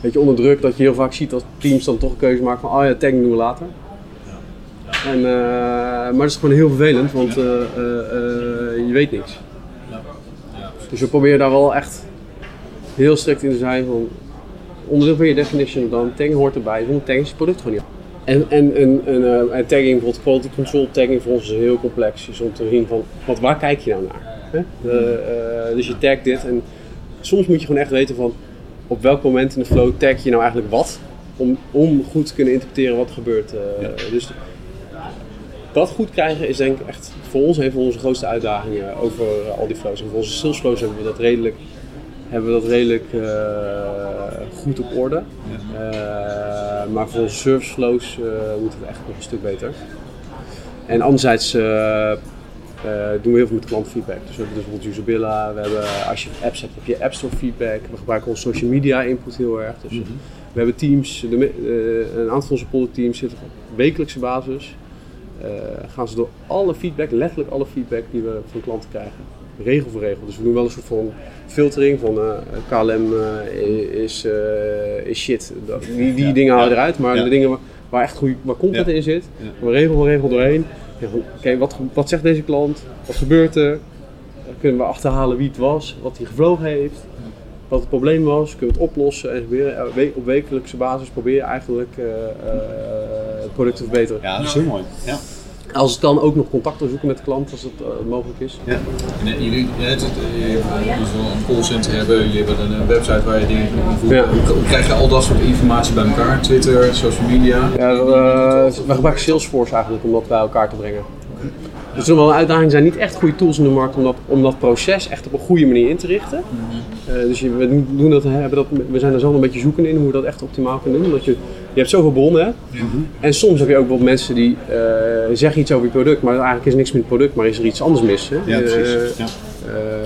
Beetje 0.00 0.20
onder 0.20 0.34
druk 0.34 0.62
dat 0.62 0.76
je 0.76 0.82
heel 0.82 0.94
vaak 0.94 1.12
ziet 1.12 1.30
dat 1.30 1.44
teams 1.58 1.84
dan 1.84 1.98
toch 1.98 2.10
een 2.10 2.16
keuze 2.16 2.42
maken 2.42 2.60
van 2.60 2.78
oh 2.78 2.84
ja, 2.84 2.94
tagging 2.94 3.22
doen 3.22 3.30
we 3.30 3.36
later. 3.36 3.66
Ja. 4.24 5.10
En, 5.10 5.18
uh, 5.18 5.24
maar 5.24 6.20
het 6.20 6.30
is 6.30 6.36
gewoon 6.36 6.54
heel 6.54 6.68
vervelend, 6.68 7.12
want 7.12 7.36
uh, 7.36 7.44
je 8.86 8.90
weet 8.92 9.10
niks. 9.10 9.38
Dus 10.90 11.00
we 11.00 11.06
proberen 11.06 11.38
daar 11.38 11.50
wel 11.50 11.74
echt 11.74 12.04
heel 12.94 13.16
strikt 13.16 13.42
in 13.42 13.50
te 13.50 13.56
zijn 13.56 13.84
van 13.84 14.08
onderdeel 14.86 15.16
van 15.16 15.26
je 15.26 15.34
definition 15.34 15.90
dan 15.90 16.12
tagging 16.14 16.34
hoort 16.34 16.54
erbij, 16.54 16.80
zonder 16.84 17.02
tagging 17.02 17.22
is 17.22 17.28
het 17.28 17.36
product 17.36 17.60
gewoon 17.60 17.76
niet. 17.76 17.86
En, 18.24 18.44
en, 18.48 18.76
en, 18.76 19.02
en, 19.06 19.52
en 19.52 19.66
tagging, 19.66 20.00
bijvoorbeeld 20.00 20.22
quality 20.22 20.48
control 20.54 20.88
tagging 20.90 21.22
voor 21.22 21.32
ons 21.32 21.50
is 21.50 21.56
heel 21.56 21.78
complex. 21.78 22.28
Is 22.28 22.40
om 22.40 22.52
te 22.52 22.68
zien 22.70 22.86
van, 22.86 23.02
wat, 23.24 23.40
waar 23.40 23.58
kijk 23.58 23.80
je 23.80 23.90
nou 23.90 24.02
naar? 24.02 24.40
Hè? 24.52 25.74
dus 25.74 25.86
je 25.86 25.98
tagt 25.98 26.24
dit 26.24 26.44
en 26.44 26.62
soms 27.20 27.46
moet 27.46 27.60
je 27.60 27.66
gewoon 27.66 27.80
echt 27.80 27.90
weten 27.90 28.14
van 28.14 28.34
op 28.86 29.02
welk 29.02 29.22
moment 29.22 29.56
in 29.56 29.62
de 29.62 29.68
flow 29.68 29.92
tag 29.96 30.22
je 30.22 30.30
nou 30.30 30.42
eigenlijk 30.42 30.70
wat. 30.70 30.98
Om, 31.36 31.58
om 31.70 32.04
goed 32.10 32.26
te 32.26 32.34
kunnen 32.34 32.52
interpreteren 32.52 32.96
wat 32.96 33.08
er 33.08 33.14
gebeurt. 33.14 33.52
Uh, 33.54 34.10
Dus 34.10 34.30
dat 35.72 35.90
goed 35.90 36.10
krijgen 36.10 36.48
is 36.48 36.56
denk 36.56 36.80
ik 36.80 36.86
echt 36.86 37.12
voor 37.28 37.42
ons 37.42 37.58
een 37.58 37.72
van 37.72 37.82
onze 37.82 37.98
grootste 37.98 38.26
uitdagingen 38.26 38.96
over 38.96 39.26
al 39.58 39.66
die 39.66 39.76
flows. 39.76 40.00
En 40.02 40.08
voor 40.08 40.18
onze 40.18 40.32
sales 40.32 40.58
flows 40.58 40.80
hebben 40.80 40.98
we 40.98 41.04
dat 41.04 41.18
redelijk, 41.18 41.54
hebben 42.32 42.54
we 42.54 42.60
dat 42.60 42.68
redelijk 42.70 43.04
uh, 43.12 43.22
goed 44.54 44.80
op 44.80 44.96
orde. 44.96 45.22
Uh, 45.72 46.92
maar 46.92 47.08
voor 47.08 47.20
onze 47.20 47.36
service 47.36 47.72
flows 47.72 48.18
moet 48.60 48.72
het 48.72 48.88
echt 48.88 48.98
nog 49.06 49.16
een 49.16 49.22
stuk 49.22 49.42
beter. 49.42 49.72
En 50.86 51.00
anderzijds 51.00 51.52
doen 51.52 53.32
we 53.32 53.38
heel 53.38 53.46
veel 53.46 53.56
met 53.56 53.64
klantfeedback. 53.64 54.18
Dus 54.26 54.36
we 54.36 54.42
hebben 54.42 54.54
dus 54.54 54.64
bijvoorbeeld 54.64 54.92
Usabilla, 54.92 55.54
we 55.54 55.60
hebben, 55.60 56.08
als 56.08 56.22
je 56.22 56.30
apps 56.44 56.60
hebt, 56.60 56.74
heb 56.74 56.86
je 56.86 57.04
App 57.04 57.14
Store 57.14 57.36
feedback. 57.36 57.80
We 57.90 57.96
gebruiken 57.96 58.30
onze 58.30 58.42
social 58.42 58.70
media 58.70 59.02
input 59.02 59.36
heel 59.36 59.62
erg. 59.62 59.74
Dus 59.82 59.92
mm 59.92 60.02
-hmm. 60.02 60.18
we 60.52 60.58
hebben 60.58 60.74
teams, 60.74 61.26
de, 61.30 62.10
een 62.16 62.30
aantal 62.30 62.40
van 62.40 62.50
onze 62.50 62.66
product 62.66 62.94
teams 62.94 63.18
zitten 63.18 63.38
op 63.42 63.76
wekelijkse 63.76 64.18
basis. 64.18 64.74
Uh, 65.42 65.48
gaan 65.94 66.08
ze 66.08 66.14
door 66.14 66.28
alle 66.46 66.74
feedback, 66.74 67.10
letterlijk 67.10 67.50
alle 67.50 67.66
feedback 67.66 68.02
die 68.10 68.22
we 68.22 68.40
van 68.50 68.60
klanten 68.60 68.88
krijgen, 68.90 69.24
regel 69.64 69.90
voor 69.90 70.00
regel. 70.00 70.26
Dus 70.26 70.36
we 70.36 70.42
doen 70.42 70.54
wel 70.54 70.64
een 70.64 70.70
soort 70.70 70.86
van 70.86 71.12
filtering 71.46 72.00
van 72.00 72.18
KLM 72.68 73.14
is, 73.92 74.26
is 75.04 75.18
shit. 75.18 75.52
Die, 75.96 76.14
die 76.14 76.26
ja, 76.26 76.32
dingen 76.32 76.54
halen 76.54 76.68
ja, 76.68 76.74
eruit, 76.74 76.98
maar 76.98 77.16
ja. 77.16 77.24
de 77.24 77.30
dingen 77.30 77.48
waar, 77.48 77.58
waar 77.88 78.02
echt 78.02 78.16
goede, 78.16 78.34
waar 78.42 78.56
content 78.56 78.88
in 78.88 79.02
zit, 79.02 79.24
we 79.60 79.70
regel 79.70 79.94
voor 79.94 80.06
regel 80.06 80.28
doorheen. 80.28 80.64
Oké, 81.38 81.58
wat, 81.58 81.76
wat 81.92 82.08
zegt 82.08 82.22
deze 82.22 82.42
klant? 82.42 82.84
Wat 83.06 83.16
gebeurt 83.16 83.56
er? 83.56 83.78
Kunnen 84.60 84.78
we 84.78 84.84
achterhalen 84.84 85.36
wie 85.36 85.48
het 85.48 85.56
was, 85.56 85.96
wat 86.02 86.16
hij 86.16 86.26
gevlogen 86.26 86.64
heeft, 86.64 87.06
wat 87.68 87.80
het 87.80 87.88
probleem 87.88 88.24
was, 88.24 88.56
kunnen 88.56 88.74
we 88.76 88.82
het 88.82 88.90
oplossen 88.90 89.34
en 89.34 90.12
op 90.14 90.24
wekelijkse 90.24 90.76
basis 90.76 91.08
proberen 91.08 91.46
eigenlijk 91.46 91.96
het 93.40 93.52
product 93.52 93.76
te 93.76 93.82
verbeteren. 93.82 94.22
Ja, 94.22 94.36
dat 94.36 94.46
is 94.46 94.54
heel 94.54 94.62
mooi. 94.62 94.82
Ja. 95.04 95.18
Als 95.72 95.90
het 95.90 96.00
kan 96.00 96.20
ook 96.20 96.36
nog 96.36 96.50
contact 96.50 96.78
zoeken 96.78 97.06
met 97.06 97.16
de 97.16 97.22
klant 97.22 97.50
als 97.50 97.62
het 97.62 97.72
uh, 97.80 97.86
mogelijk 98.08 98.40
is. 98.40 98.58
Ja. 98.64 98.78
En, 99.24 99.44
jullie, 99.44 99.68
ja, 99.78 99.84
het, 99.84 100.00
je 100.38 100.60
wil 101.14 101.24
een 101.24 101.44
callcenter 101.46 101.92
hebben, 101.92 102.16
jullie 102.16 102.44
hebben 102.44 102.70
een 102.70 102.86
website 102.86 103.22
waar 103.24 103.40
je 103.40 103.46
dingen 103.46 103.68
kan 103.84 103.98
voeren. 103.98 104.18
Ja. 104.18 104.52
Hoe 104.52 104.62
krijg 104.62 104.86
je 104.86 104.92
al 104.92 105.08
dat 105.08 105.24
soort 105.24 105.40
informatie 105.40 105.94
bij 105.94 106.04
elkaar? 106.04 106.40
Twitter, 106.40 106.94
social 106.94 107.28
media? 107.28 107.70
Ja, 107.78 108.04
we, 108.04 108.82
we 108.86 108.94
gebruiken 108.94 109.24
Salesforce 109.24 109.74
eigenlijk 109.74 110.04
om 110.04 110.12
dat 110.12 110.28
bij 110.28 110.38
elkaar 110.38 110.68
te 110.68 110.76
brengen. 110.76 111.02
Dus 111.94 112.00
er 112.00 112.06
zullen 112.06 112.22
wel 112.22 112.30
een 112.30 112.38
uitdaging 112.38 112.70
zijn, 112.70 112.84
niet 112.84 112.96
echt 112.96 113.14
goede 113.14 113.34
tools 113.34 113.58
in 113.58 113.64
de 113.64 113.70
markt 113.70 113.96
om 113.96 114.02
dat, 114.02 114.16
om 114.26 114.42
dat 114.42 114.58
proces 114.58 115.08
echt 115.08 115.26
op 115.26 115.32
een 115.32 115.38
goede 115.38 115.66
manier 115.66 115.88
in 115.88 115.96
te 115.96 116.06
richten. 116.06 116.42
Uh, 117.08 117.14
dus 117.14 117.40
je, 117.40 117.50
we, 117.56 117.82
doen 117.96 118.10
dat, 118.10 118.22
hebben 118.22 118.58
dat, 118.58 118.66
we 118.90 118.98
zijn 118.98 119.12
er 119.12 119.20
zelf 119.20 119.34
een 119.34 119.40
beetje 119.40 119.60
zoeken 119.60 119.86
in 119.86 119.96
hoe 119.96 120.06
we 120.06 120.12
dat 120.12 120.24
echt 120.24 120.42
optimaal 120.42 120.78
kunnen 120.78 121.00
doen. 121.00 121.10
Omdat 121.10 121.24
je, 121.24 121.36
je 121.72 121.78
hebt 121.78 121.90
zoveel 121.90 122.10
bronnen. 122.10 122.44
Hè? 122.44 122.50
Mm-hmm. 122.70 123.08
En 123.20 123.34
soms 123.34 123.60
heb 123.60 123.68
je 123.68 123.76
ook 123.76 123.88
wel 123.88 123.98
mensen 123.98 124.34
die 124.34 124.56
uh, 124.70 124.76
zeggen 125.32 125.60
iets 125.60 125.72
over 125.72 125.86
je 125.86 125.92
product, 125.92 126.22
maar 126.22 126.34
eigenlijk 126.34 126.66
is 126.66 126.72
er 126.72 126.78
niks 126.78 126.92
met 126.92 127.00
het 127.00 127.10
product, 127.10 127.34
maar 127.34 127.46
is 127.46 127.58
er 127.58 127.64
iets 127.64 127.82
anders 127.82 128.02
mis. 128.02 128.28
Hè? 128.28 128.36
Ja, 128.46 128.58
precies. 128.58 128.94
Uh, 128.94 129.16
ja. 129.16 129.26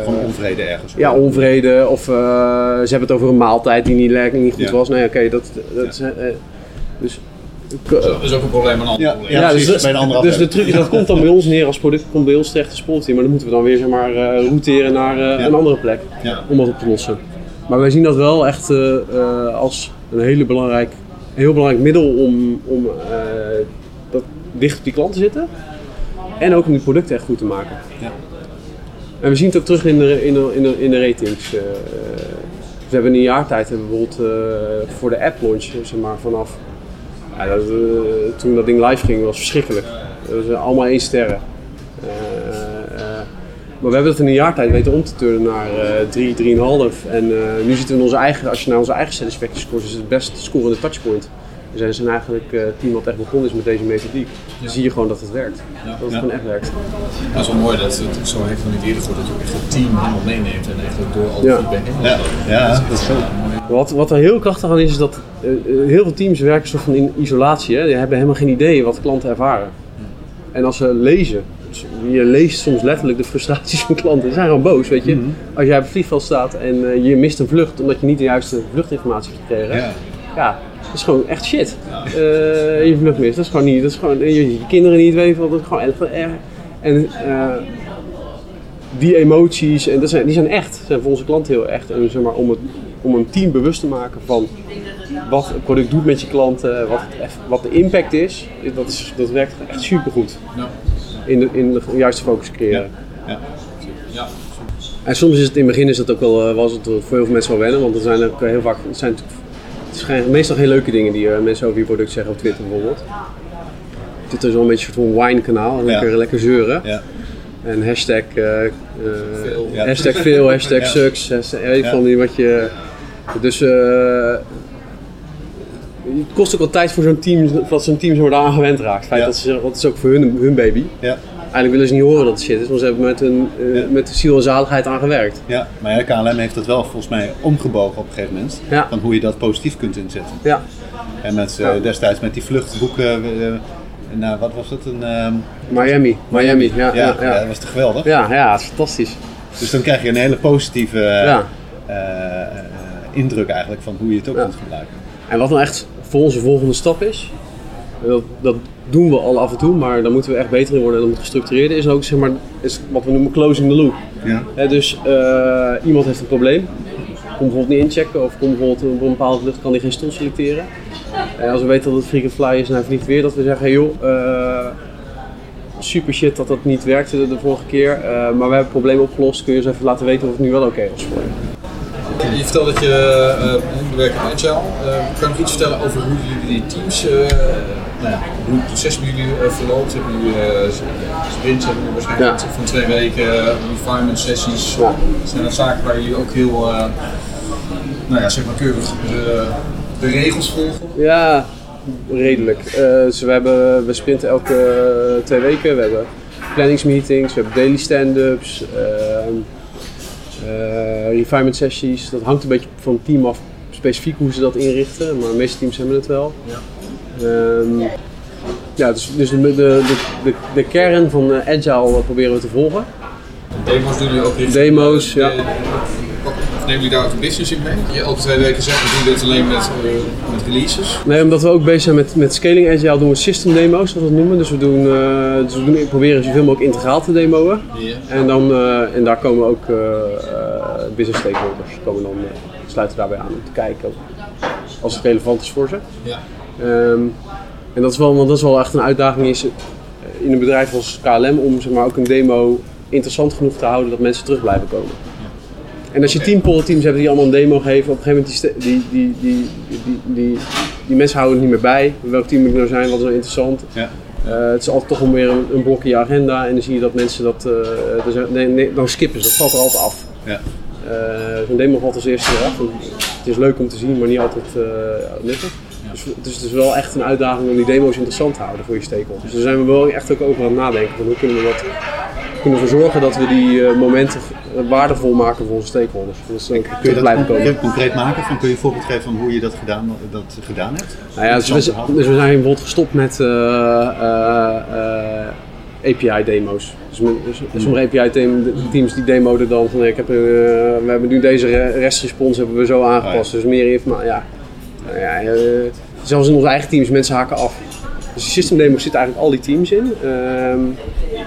Gewoon 0.05 0.21
onvrede 0.25 0.63
ergens. 0.63 0.95
Ja, 0.97 1.13
onvrede. 1.15 1.87
Of 1.89 2.03
ze 2.05 2.87
hebben 2.89 3.01
het 3.01 3.11
over 3.11 3.29
een 3.29 3.37
maaltijd 3.37 3.85
die 3.85 3.95
niet, 3.95 4.33
niet 4.33 4.55
goed 4.55 4.63
ja. 4.63 4.73
was. 4.73 4.89
Nee, 4.89 5.05
oké, 5.05 5.29
dat, 5.29 5.51
dat 5.75 5.97
ja. 5.97 6.13
dus 7.01 7.21
dat 7.89 8.23
is 8.23 8.33
ook 8.33 8.43
een 8.43 8.51
probleem 8.51 8.81
aan 8.81 8.99
ja, 8.99 9.17
ja, 9.29 9.41
ja, 9.41 9.53
dus, 9.53 9.83
bij 9.83 9.91
een 9.91 9.97
andere 9.97 10.23
dus 10.23 10.37
de 10.37 10.49
truc, 10.49 10.73
dat 10.73 10.89
komt 10.89 11.07
dan 11.07 11.21
bij 11.21 11.29
ons 11.29 11.45
neer 11.45 11.67
als 11.67 11.79
product, 11.79 12.05
komt 12.13 12.25
bij 12.25 12.35
ons 12.35 12.51
terecht 12.51 12.71
als 12.71 12.79
sportteam, 12.79 13.15
maar 13.15 13.23
dan 13.23 13.33
moeten 13.33 13.51
we 13.51 13.55
dan 13.55 13.65
weer 13.65 13.77
zeg 13.77 13.89
maar, 13.89 14.11
uh, 14.11 14.47
routeren 14.47 14.93
naar 14.93 15.19
uh, 15.19 15.45
een 15.45 15.55
andere 15.55 15.77
plek 15.77 16.01
om 16.49 16.57
dat 16.57 16.69
op 16.69 16.79
te 16.79 16.89
lossen. 16.89 17.19
Maar 17.69 17.79
wij 17.79 17.91
zien 17.91 18.03
dat 18.03 18.17
wel 18.17 18.47
echt 18.47 18.71
uh, 18.71 19.55
als 19.55 19.91
een 20.13 20.21
hele 20.21 20.45
belangrijk, 20.45 20.93
heel 21.37 21.53
belangrijk 21.53 21.83
middel 21.83 22.09
om, 22.09 22.61
om 22.65 22.87
dat 24.11 24.23
dicht 24.53 24.79
op 24.79 24.85
die 24.85 24.93
klant 24.93 25.13
te 25.13 25.19
zitten 25.19 25.49
en 26.39 26.55
ook 26.55 26.67
om 26.67 26.73
die 26.73 26.81
producten 26.81 27.17
echt 27.17 27.25
goed 27.25 27.39
te 27.39 27.45
maken. 27.45 27.77
En 29.21 29.31
we 29.31 29.37
zien 29.37 29.47
het 29.47 29.57
ook 29.57 29.65
terug 29.65 29.85
in 29.85 29.99
de, 29.99 30.27
in 30.27 30.35
de, 30.35 30.53
in 30.55 30.63
de, 30.63 30.83
in 30.83 30.91
de 30.91 31.07
ratings. 31.07 31.51
we 31.51 32.95
hebben 32.95 33.11
in 33.11 33.17
een 33.17 33.25
jaar 33.25 33.47
tijd 33.47 33.69
hebben 33.69 33.91
we 33.91 33.97
bijvoorbeeld 33.97 34.31
voor 34.99 35.11
de 35.11 35.25
app 35.25 35.43
launch, 35.43 35.63
zeg 35.63 35.99
maar, 36.01 36.19
vanaf 36.19 36.57
ja, 37.37 37.47
dat, 37.47 37.69
uh, 37.69 37.77
toen 38.37 38.55
dat 38.55 38.67
ding 38.67 38.89
live 38.89 39.07
ging 39.07 39.25
was 39.25 39.37
verschrikkelijk. 39.37 39.87
Dat 40.29 40.47
was 40.47 40.57
allemaal 40.57 40.87
één 40.87 41.01
sterren. 41.01 41.41
Uh, 43.77 43.83
maar 43.83 43.91
we 43.91 43.95
hebben 43.95 44.13
het 44.13 44.21
in 44.21 44.27
een 44.27 44.33
jaar 44.33 44.55
tijd 44.55 44.71
weten 44.71 44.93
om 44.93 45.05
te 45.05 45.15
turnen 45.15 45.43
naar 45.43 45.69
3, 46.11 46.35
3,5. 46.35 47.11
En 47.11 47.27
nu 47.67 47.75
zitten 47.75 47.89
we 47.89 47.95
in 47.95 48.03
onze 48.03 48.17
eigen, 48.17 48.49
als 48.49 48.65
je 48.65 48.71
naar 48.71 48.79
onze 48.79 48.93
eigen 48.93 49.15
satisfaction 49.15 49.61
scores, 49.61 49.85
is 49.85 49.93
het 49.93 50.09
best 50.09 50.39
scorende 50.39 50.79
touchpoint. 50.79 51.29
We 51.73 51.93
zijn 51.93 52.09
eigenlijk 52.09 52.45
uh, 52.51 52.61
het 52.61 52.81
team 52.81 52.93
wat 52.93 53.07
echt 53.07 53.17
begonnen 53.17 53.49
is 53.49 53.55
met 53.55 53.65
deze 53.65 53.83
methodiek. 53.83 54.29
Dan 54.61 54.71
zie 54.71 54.83
je 54.83 54.91
gewoon 54.91 55.09
dat 55.09 55.21
het 55.21 55.33
werkt. 55.33 55.63
Dat 55.85 56.01
het 56.01 56.11
ja. 56.11 56.19
gewoon 56.19 56.35
echt 56.35 56.45
werkt. 56.45 56.73
Dat 57.33 57.41
is 57.41 57.49
wel 57.49 57.57
mooi 57.57 57.77
dat 57.77 57.85
het 57.99 58.29
zo 58.29 58.45
heeft 58.45 58.61
eerder 58.85 59.03
gehoord 59.03 59.19
dat 59.19 59.27
je 59.27 59.33
ook 59.33 59.41
echt 59.41 59.53
het 59.53 59.71
team 59.71 59.85
helemaal 59.85 60.21
meeneemt 60.25 60.67
en 60.67 60.81
eigenlijk 60.81 61.15
door 61.15 61.29
al 61.29 61.41
die 61.41 61.51
ja. 61.51 61.57
feedback 61.57 61.81
heen. 61.85 62.03
Ja, 62.03 62.19
ja, 62.49 62.69
dat 62.89 62.99
is 62.99 63.05
zo 63.05 63.15
wat, 63.69 63.91
wat 63.91 64.11
er 64.11 64.17
heel 64.17 64.39
krachtig 64.39 64.71
aan 64.71 64.79
is, 64.79 64.91
is 64.91 64.99
dat 64.99 65.21
uh, 65.41 65.87
heel 65.87 66.03
veel 66.03 66.13
teams 66.13 66.41
werken 66.41 66.69
soort 66.69 66.83
van 66.83 66.95
in 66.95 67.13
isolatie. 67.19 67.77
Hè? 67.77 67.85
Die 67.85 67.95
hebben 67.95 68.17
helemaal 68.17 68.39
geen 68.39 68.49
idee 68.49 68.85
wat 68.85 69.01
klanten 69.01 69.31
ervaren. 69.31 69.69
En 70.53 70.65
als 70.65 70.77
ze 70.77 70.95
lezen, 70.95 71.45
je 72.11 72.25
leest 72.25 72.61
soms 72.61 72.83
letterlijk 72.83 73.19
de 73.19 73.25
frustraties 73.25 73.81
van 73.81 73.95
klanten. 73.95 74.25
Die 74.25 74.33
zijn 74.33 74.47
gewoon 74.47 74.63
boos, 74.63 74.89
weet 74.89 75.05
je. 75.05 75.15
Mm 75.15 75.21
-hmm. 75.21 75.35
Als 75.55 75.67
jij 75.67 75.77
op 75.77 75.83
het 75.83 75.93
vliegveld 75.93 76.23
staat 76.23 76.55
en 76.55 76.75
uh, 76.75 77.05
je 77.05 77.17
mist 77.17 77.39
een 77.39 77.49
vlucht 77.49 77.81
omdat 77.81 78.01
je 78.01 78.07
niet 78.07 78.19
de 78.19 78.25
juiste 78.25 78.61
vluchtinformatie 78.73 79.33
hebt 79.33 79.45
gekregen. 79.47 79.77
Ja. 79.77 79.93
ja 80.37 80.59
dat 80.83 80.95
is 80.95 81.03
gewoon 81.03 81.29
echt 81.29 81.45
shit. 81.45 81.77
Ja. 81.89 82.07
Uh, 82.07 82.87
je 82.87 82.97
vlucht 83.01 83.19
mist. 83.19 83.37
Dat 83.37 83.45
is 83.45 83.51
gewoon 83.51 83.67
niet. 83.67 83.83
Dat 83.83 83.91
is 83.91 83.97
gewoon, 83.97 84.19
je, 84.19 84.53
je 84.53 84.67
kinderen 84.69 84.99
niet 84.99 85.15
weten 85.15 85.41
wat. 85.41 85.51
Dat 85.51 85.61
is 85.61 85.67
gewoon 85.67 85.83
erg. 86.13 86.31
En 86.81 87.09
die 88.99 89.17
emoties, 89.17 89.89
en 89.89 90.01
dat 90.01 90.11
zijn, 90.11 90.25
die 90.25 90.35
zijn 90.35 90.49
echt. 90.49 90.81
zijn 90.87 91.01
voor 91.01 91.11
onze 91.11 91.25
klanten 91.25 91.53
heel 91.53 91.69
echt. 91.69 91.91
En 91.91 92.11
zeg 92.11 92.23
maar, 92.23 92.33
om 92.33 92.51
het 92.51 92.59
om 93.07 93.15
een 93.15 93.31
team 93.31 93.53
bewust 93.53 93.81
te 93.81 93.87
maken 93.87 94.21
van 94.25 94.49
wat 95.31 95.49
het 95.49 95.65
product 95.65 95.91
doet 95.91 96.05
met 96.05 96.21
je 96.21 96.27
klanten, 96.27 96.89
wat, 96.89 97.01
het, 97.09 97.33
wat 97.49 97.63
de 97.63 97.71
impact 97.71 98.13
is, 98.13 98.49
dat, 98.75 98.89
is, 98.89 99.13
dat 99.17 99.31
werkt 99.31 99.55
echt 99.67 99.83
supergoed. 99.83 100.39
Ja. 100.57 100.69
In, 101.27 101.41
de, 101.41 101.49
in 101.53 101.73
de 101.73 101.81
juiste 101.97 102.23
focus 102.23 102.51
creëren. 102.51 102.91
Ja. 103.27 103.39
Ja. 104.13 104.27
En 105.03 105.17
soms 105.17 105.37
is 105.37 105.43
het 105.43 105.57
in 105.57 105.67
het 105.67 105.75
begin 105.75 105.89
is 105.89 105.97
dat 105.97 106.11
ook 106.11 106.21
wel, 106.21 106.55
was 106.55 106.73
het 106.73 106.83
voor 106.83 106.93
heel 106.93 107.25
veel 107.25 107.33
mensen 107.33 107.51
wel 107.51 107.61
wennen, 107.61 107.81
want 107.81 107.95
er 107.95 108.01
zijn 108.01 108.25
ook 108.25 108.41
heel 108.41 108.61
vaak, 108.61 108.77
het 108.89 108.97
zijn 108.97 109.17
het 109.89 110.05
zijn 110.07 110.31
meestal 110.31 110.57
geen 110.57 110.69
leuke 110.69 110.91
dingen 110.91 111.13
die 111.13 111.29
mensen 111.29 111.67
over 111.67 111.79
je 111.79 111.85
product 111.85 112.11
zeggen 112.11 112.33
op 112.33 112.39
Twitter 112.39 112.65
bijvoorbeeld. 112.65 113.05
Twitter 114.27 114.49
is 114.49 114.55
wel 114.55 114.63
een 114.63 114.69
beetje 114.69 114.87
een 114.87 114.95
soort 114.95 115.07
van 115.07 115.27
wine 115.27 115.41
kanaal, 115.41 115.85
lekker, 115.85 116.11
ja. 116.11 116.17
lekker 116.17 116.39
zeuren. 116.39 116.81
Ja. 116.85 117.03
En 117.65 117.87
hashtag, 117.87 118.23
uh, 118.35 118.45
veel. 119.43 119.69
hashtag 119.77 120.17
veel, 120.17 120.51
hashtag 120.51 120.87
sucks, 120.87 121.31
hashtag, 121.31 121.61
weet 121.61 121.85
ik 121.85 121.93
niet 121.93 122.19
wat 122.19 122.35
je... 122.35 122.69
Dus 123.41 123.61
uh, 123.61 124.35
het 126.15 126.33
kost 126.35 126.53
ook 126.53 126.59
wel 126.59 126.71
tijd 126.71 126.93
voor 126.93 127.03
zo'n 127.03 127.19
team, 127.19 127.51
dat 127.69 127.85
zo'n 127.85 127.97
team 127.97 128.17
zo 128.17 128.31
aan 128.31 128.53
gewend 128.53 128.81
raakt. 128.81 129.07
Feit 129.07 129.21
ja. 129.21 129.27
dat, 129.27 129.37
ze, 129.37 129.61
dat 129.63 129.77
is 129.77 129.85
ook 129.85 129.97
voor 129.97 130.11
hun, 130.11 130.39
hun 130.41 130.55
baby. 130.55 130.83
Ja. 130.99 131.17
Eigenlijk 131.41 131.71
willen 131.71 131.89
ze 131.89 131.95
niet 131.95 132.03
horen 132.03 132.25
dat 132.25 132.35
het 132.35 132.43
shit 132.43 132.61
is, 132.61 132.69
want 132.69 132.81
ze 132.81 132.87
hebben 132.87 133.05
met, 133.05 133.21
hun, 133.21 133.49
uh, 133.59 133.81
ja. 133.81 133.87
met 133.91 134.07
de 134.07 134.15
ziel 134.15 134.37
en 134.37 134.43
zaligheid 134.43 134.87
aan 134.87 134.99
gewerkt. 134.99 135.43
Ja, 135.47 135.69
maar 135.79 136.05
KLM 136.05 136.39
heeft 136.39 136.55
dat 136.55 136.67
wel 136.67 136.83
volgens 136.83 137.09
mij 137.09 137.33
omgebogen 137.41 137.99
op 137.99 138.07
een 138.09 138.13
gegeven 138.15 138.35
moment. 138.35 138.61
Van 138.89 138.99
hoe 138.99 139.15
je 139.15 139.21
dat 139.21 139.39
positief 139.39 139.77
kunt 139.77 139.97
inzetten. 139.97 140.37
Ja. 140.43 140.63
En 141.23 141.35
met, 141.35 141.59
uh, 141.61 141.71
destijds 141.83 142.21
met 142.21 142.35
die 142.35 142.43
vluchtboeken, 142.43 143.23
nou, 144.13 144.39
wat 144.39 144.53
was 144.55 144.71
het? 144.71 144.85
Een, 144.85 145.25
um... 145.25 145.45
Miami. 145.69 146.17
Miami, 146.29 146.73
ja, 146.75 146.95
ja, 146.95 147.17
ja, 147.21 147.39
dat 147.39 147.49
was 147.49 147.59
toch 147.59 147.71
geweldig? 147.71 148.05
Ja, 148.05 148.35
ja, 148.35 148.51
dat 148.51 148.61
is 148.61 148.67
fantastisch. 148.67 149.17
Dus 149.59 149.71
dan 149.71 149.81
krijg 149.81 150.03
je 150.03 150.09
een 150.09 150.17
hele 150.17 150.37
positieve 150.37 150.99
ja. 150.99 151.47
indruk 153.13 153.49
eigenlijk 153.49 153.83
van 153.83 153.97
hoe 153.99 154.11
je 154.11 154.17
het 154.17 154.29
ook 154.29 154.37
kunt 154.37 154.55
gebruiken. 154.63 154.95
En 155.29 155.39
wat 155.39 155.49
dan 155.49 155.61
echt 155.61 155.87
voor 156.09 156.21
onze 156.21 156.41
volgende 156.41 156.73
stap 156.73 157.03
is, 157.03 157.31
dat, 158.07 158.23
dat, 158.41 158.55
doen 158.91 159.11
we 159.11 159.19
al 159.19 159.39
af 159.39 159.53
en 159.53 159.59
toe, 159.59 159.75
maar 159.75 160.03
daar 160.03 160.13
moeten 160.13 160.33
we 160.33 160.37
echt 160.37 160.51
beter 160.51 160.75
in 160.75 160.83
worden 160.83 161.01
dan 161.01 161.11
het 161.11 161.19
gestructureerde 161.19 161.75
is 161.75 161.89
ook 161.89 162.05
zeg 162.05 162.19
maar, 162.19 162.31
is 162.61 162.81
wat 162.91 163.05
we 163.05 163.11
noemen 163.11 163.33
closing 163.33 163.69
the 163.69 163.75
loop. 163.75 163.95
Ja. 164.25 164.43
He, 164.55 164.69
dus 164.69 165.01
uh, 165.07 165.73
iemand 165.85 166.07
heeft 166.07 166.21
een 166.21 166.27
probleem, 166.27 166.67
komt 167.15 167.39
bijvoorbeeld 167.39 167.69
niet 167.69 167.79
inchecken 167.79 168.25
of 168.25 168.39
komt 168.39 168.59
bijvoorbeeld 168.59 168.95
op 168.95 169.03
een 169.03 169.09
bepaalde 169.09 169.41
vlucht 169.43 169.61
kan 169.63 169.71
hij 169.71 169.81
geen 169.81 169.93
stoel 169.93 170.11
selecteren. 170.11 170.65
En 171.39 171.51
als 171.51 171.61
we 171.61 171.67
weten 171.67 171.91
dat 171.91 171.99
het 171.99 172.09
frequent 172.09 172.35
fly 172.35 172.61
is 172.61 172.69
en 172.69 172.75
hij 172.75 172.85
vliegt 172.85 173.07
weer, 173.07 173.23
dat 173.23 173.35
we 173.35 173.43
zeggen, 173.43 173.63
hey 173.63 173.73
joh, 173.73 174.03
uh, 174.03 174.67
super 175.79 176.15
shit 176.15 176.37
dat 176.37 176.49
dat 176.49 176.65
niet 176.65 176.85
werkte 176.85 177.17
de, 177.17 177.29
de 177.29 177.39
vorige 177.39 177.65
keer. 177.67 177.99
Uh, 177.99 178.11
maar 178.13 178.33
we 178.33 178.41
hebben 178.41 178.59
het 178.59 178.69
probleem 178.69 179.01
opgelost. 179.01 179.45
Kun 179.45 179.53
je 179.53 179.59
eens 179.59 179.69
even 179.69 179.85
laten 179.85 180.07
weten 180.07 180.29
of 180.29 180.33
het 180.33 180.43
nu 180.43 180.51
wel 180.51 180.67
oké 180.67 180.89
was 180.93 181.05
voor 181.05 181.23
je. 181.23 181.46
Je 182.23 182.43
vertelt 182.43 182.67
dat 182.67 182.81
je 182.81 183.35
uh, 183.39 183.97
werkt 183.97 184.15
in 184.15 184.21
Agile. 184.21 184.51
Uh, 184.51 185.21
kan 185.21 185.31
je 185.37 185.41
iets 185.41 185.51
vertellen 185.51 185.81
over 185.81 186.01
hoe 186.01 186.17
jullie 186.29 186.47
die 186.47 186.67
teams, 186.67 187.05
uh, 187.05 187.11
nou 188.01 188.11
ja, 188.11 188.19
hoe 188.47 188.57
het 188.57 188.67
proces 188.67 189.01
bij 189.01 189.09
jullie 189.09 189.33
verloopt? 189.49 189.93
Hebben 189.93 190.13
jullie 190.13 190.73
sprints, 191.39 191.65
hebben 191.65 191.83
jullie 191.85 192.01
waarschijnlijk 192.01 192.41
ja. 192.41 192.47
van 192.55 192.65
twee 192.65 192.87
weken, 192.87 193.45
refinement 193.45 194.19
sessies? 194.19 194.77
Ja. 194.79 194.95
Zijn 195.25 195.43
dat 195.43 195.55
zaken 195.55 195.85
waar 195.85 196.01
jullie 196.01 196.17
ook 196.17 196.33
heel, 196.33 196.73
nou 198.07 198.23
ja, 198.23 198.29
zeg 198.29 198.45
maar 198.45 198.55
keurig 198.55 198.85
de, 199.11 199.47
de 200.01 200.07
regels 200.07 200.51
volgen? 200.51 200.89
Ja, 200.97 201.45
redelijk. 202.11 202.75
dus 203.05 203.21
we, 203.21 203.31
hebben, 203.31 203.87
we 203.87 203.93
sprinten 203.93 204.29
elke 204.29 205.21
twee 205.25 205.41
weken. 205.41 205.77
We 205.77 205.83
hebben 205.83 206.07
planningsmeetings, 206.55 207.35
we 207.35 207.41
hebben 207.41 207.63
daily 207.63 207.77
stand-ups. 207.77 208.65
Ehm, 210.47 211.11
uh, 211.11 211.19
refinement 211.19 211.57
sessies, 211.57 212.11
dat 212.11 212.23
hangt 212.23 212.43
een 212.43 212.49
beetje 212.49 212.69
van 212.81 212.93
het 212.93 213.05
team 213.05 213.27
af 213.27 213.39
specifiek 213.71 214.15
hoe 214.19 214.33
ze 214.33 214.41
dat 214.41 214.57
inrichten, 214.57 215.19
maar 215.19 215.31
de 215.31 215.37
meeste 215.37 215.59
teams 215.59 215.77
hebben 215.77 215.95
het 215.95 216.07
wel. 216.07 216.33
Ja, 216.45 216.59
um, 217.27 217.81
ja 218.75 218.93
dus, 218.93 219.11
dus 219.17 219.31
de, 219.31 219.41
de, 219.41 219.83
de, 220.25 220.35
de, 220.55 220.65
kern 220.65 221.11
van 221.11 221.33
Agile 221.33 222.03
proberen 222.05 222.35
we 222.35 222.41
te 222.41 222.49
volgen. 222.49 222.85
Demos 223.65 223.99
doen 223.99 224.07
jullie 224.07 224.23
ook 224.23 224.37
in 224.37 224.51
Demos, 224.51 225.13
ja. 225.13 225.33
Nemen 226.67 226.83
jullie 226.83 226.97
daar 226.97 227.07
ook 227.07 227.13
een 227.13 227.21
business 227.21 227.53
in 227.53 227.63
mee? 227.63 227.75
Je 227.93 228.01
elke 228.01 228.21
twee 228.21 228.39
weken 228.39 228.63
zegt, 228.63 228.83
we 228.83 229.05
doen 229.05 229.15
dit 229.15 229.23
alleen 229.23 229.49
met, 229.49 229.71
uh, 229.85 229.91
met 230.33 230.43
releases? 230.47 230.99
Nee, 231.05 231.23
omdat 231.23 231.43
we 231.43 231.49
ook 231.49 231.65
bezig 231.65 231.83
zijn 231.83 231.95
met, 231.95 232.17
met 232.17 232.35
scaling 232.35 232.69
agile 232.69 232.99
doen 232.99 233.09
we 233.09 233.15
system 233.15 233.55
demo's, 233.55 233.91
zoals 233.91 234.09
we 234.09 234.15
het 234.15 234.19
noemen. 234.19 234.39
Dus 234.39 234.51
we, 234.51 234.59
doen, 234.59 234.83
uh, 234.83 235.35
dus 235.45 235.55
we 235.55 235.65
doen, 235.65 235.89
proberen 235.89 236.25
zoveel 236.25 236.45
mogelijk 236.45 236.73
integraal 236.73 237.01
te 237.01 237.13
demoen. 237.13 237.61
Yeah. 237.79 237.97
En, 238.09 238.27
dan, 238.27 238.55
en 238.95 239.05
daar 239.05 239.17
komen 239.17 239.47
ook 239.47 239.67
business 240.97 241.21
stakeholders 241.21 241.71
komen 241.85 242.03
dan, 242.03 242.15
sluiten 242.67 242.97
daarbij 242.97 243.19
aan 243.19 243.29
om 243.29 243.43
te 243.45 243.53
kijken 243.53 243.93
als 244.81 244.95
het 244.95 245.05
relevant 245.05 245.41
is 245.43 245.51
voor 245.51 245.69
ze. 245.69 245.77
Ja. 246.03 246.19
Um, 246.65 247.15
en 247.73 247.83
dat 247.83 247.93
is, 247.93 247.99
wel, 247.99 248.15
want 248.15 248.29
dat 248.29 248.37
is 248.37 248.43
wel 248.43 248.59
echt 248.59 248.75
een 248.75 248.83
uitdaging 248.83 249.27
is 249.27 249.47
in 250.21 250.33
een 250.33 250.39
bedrijf 250.39 250.75
als 250.75 250.99
KLM 251.03 251.39
om 251.39 251.61
zeg 251.61 251.73
maar, 251.73 251.85
ook 251.85 251.97
een 251.97 252.05
demo 252.05 252.61
interessant 252.89 253.33
genoeg 253.33 253.57
te 253.57 253.65
houden 253.65 253.91
dat 253.91 253.99
mensen 253.99 254.25
terug 254.25 254.41
blijven 254.41 254.69
komen. 254.69 254.91
En 255.97 256.03
als 256.03 256.13
je 256.13 256.41
teams 256.65 256.85
hebt 256.85 256.97
die 256.97 257.07
allemaal 257.07 257.25
een 257.25 257.31
demo 257.31 257.59
geven, 257.59 257.93
op 257.93 257.99
een 257.99 258.03
gegeven 258.03 258.43
moment 258.43 258.63
die, 258.63 258.83
die, 258.91 259.15
die, 259.21 259.49
die, 259.81 260.01
die, 260.05 260.39
die, 260.87 260.97
mensen 260.97 261.19
houden 261.19 261.39
het 261.39 261.49
niet 261.49 261.55
meer 261.55 261.73
bij. 261.73 261.95
Welk 262.01 262.27
team 262.27 262.41
moet 262.41 262.51
ik 262.51 262.57
nou 262.57 262.69
zijn, 262.69 262.89
wat 262.89 262.99
is 262.99 263.03
nou 263.03 263.15
interessant. 263.15 263.65
Ja. 263.73 263.91
Uh, 264.27 264.51
het 264.51 264.61
is 264.61 264.69
altijd 264.69 264.89
toch 264.89 265.11
weer 265.11 265.29
een, 265.29 265.47
een 265.55 265.63
blok 265.63 265.85
in 265.85 265.91
je 265.91 265.97
agenda 265.97 266.47
en 266.47 266.53
dan 266.53 266.63
zie 266.63 266.75
je 266.75 266.81
dat 266.81 266.95
mensen 266.95 267.25
dat, 267.25 267.47
uh, 267.47 268.05
dus, 268.05 268.15
nee, 268.31 268.47
nee, 268.47 268.75
dan 268.75 268.89
skippen 268.89 269.23
ze, 269.23 269.29
dat 269.29 269.37
valt 269.37 269.53
er 269.53 269.59
altijd 269.59 269.83
af. 269.83 270.05
Ja. 270.25 270.41
Uh, 270.87 271.47
Zo'n 271.49 271.57
demo 271.57 271.79
valt 271.79 271.95
als 271.95 272.05
eerste 272.05 272.31
eraf. 272.31 272.59
Het 273.19 273.27
is 273.27 273.37
leuk 273.37 273.59
om 273.59 273.69
te 273.69 273.77
zien, 273.77 273.99
maar 273.99 274.09
niet 274.09 274.19
altijd 274.19 274.45
nuttig. 275.21 275.53
Ja. 275.85 275.91
Dus, 275.91 276.05
dus 276.23 276.35
het 276.35 276.45
is 276.45 276.53
wel 276.53 276.77
echt 276.77 276.95
een 276.95 277.05
uitdaging 277.05 277.51
om 277.51 277.57
die 277.57 277.67
demo's 277.67 277.95
interessant 277.95 278.35
te 278.35 278.43
houden 278.43 278.65
voor 278.65 278.75
je 278.75 278.83
stakeholders. 278.83 279.23
Dus 279.23 279.33
daar 279.33 279.43
zijn 279.43 279.59
we 279.59 279.73
wel 279.73 279.89
echt 279.89 280.13
ook 280.13 280.21
over 280.21 280.43
aan 280.43 280.49
het 280.49 280.57
nadenken. 280.57 280.97
Van 280.97 281.07
hoe 281.07 281.17
kunnen 281.17 281.37
we 281.37 281.43
dat 281.43 281.63
kunnen 282.51 282.65
we 282.65 282.77
zorgen 282.81 283.01
dat 283.01 283.17
we 283.17 283.27
die 283.27 283.63
momenten 283.63 284.21
waardevol 284.69 285.13
maken 285.13 285.47
voor 285.47 285.55
onze 285.55 285.67
stakeholders. 285.67 286.19
Dus 286.27 286.47
dan 286.47 286.63
kun 286.63 286.71
je, 286.83 286.95
je 286.95 287.01
blijven 287.01 287.27
komen. 287.27 287.43
Kun 287.43 287.53
je 287.53 287.59
concreet 287.59 287.95
maken? 287.95 288.23
Van, 288.23 288.39
kun 288.39 288.49
je 288.49 288.55
een 288.55 288.61
voorbeeld 288.61 288.85
geven 288.85 289.03
van 289.03 289.17
hoe 289.17 289.33
je 289.33 289.41
dat 289.41 289.55
gedaan, 289.55 289.97
dat 290.11 290.39
gedaan 290.43 290.75
hebt? 290.75 290.97
Nou 291.15 291.27
ja, 291.27 291.35
dus 291.35 291.49
we, 291.49 291.55
dus 291.95 292.07
we, 292.07 292.15
zijn 292.15 292.17
bijvoorbeeld 292.17 292.61
gestopt 292.61 292.95
met 292.95 293.19
uh, 293.21 293.27
uh, 293.27 294.57
uh, 295.85 295.95
API-demo's. 295.95 296.75
Dus, 296.89 296.99
dus 297.53 297.63
sommige 297.63 297.85
API-teams 297.85 298.95
die 298.95 299.05
demoden 299.05 299.49
dan 299.49 299.69
van 299.69 299.85
ik 299.85 299.97
heb, 299.97 300.07
we 300.07 300.83
hebben 300.87 301.09
nu 301.09 301.21
deze 301.21 301.47
restrespons 301.67 302.37
hebben 302.37 302.57
we 302.57 302.67
zo 302.67 302.83
aangepast. 302.83 303.33
Dus 303.33 303.45
meer 303.45 303.73
informatie. 303.73 304.07
Ja, 304.07 304.25
nou 304.87 304.99
ja, 304.99 305.23
zelfs 306.03 306.29
in 306.29 306.35
onze 306.35 306.49
eigen 306.49 306.69
teams 306.69 306.91
mensen 306.91 307.15
haken 307.15 307.37
af. 307.37 307.56
Dus 308.17 308.25
die 308.25 308.33
system 308.33 308.59
demo 308.59 308.79
zit 308.79 308.95
eigenlijk 308.95 309.25
al 309.25 309.31
die 309.31 309.41
teams 309.41 309.71
in. 309.71 309.93
Um, 310.05 310.77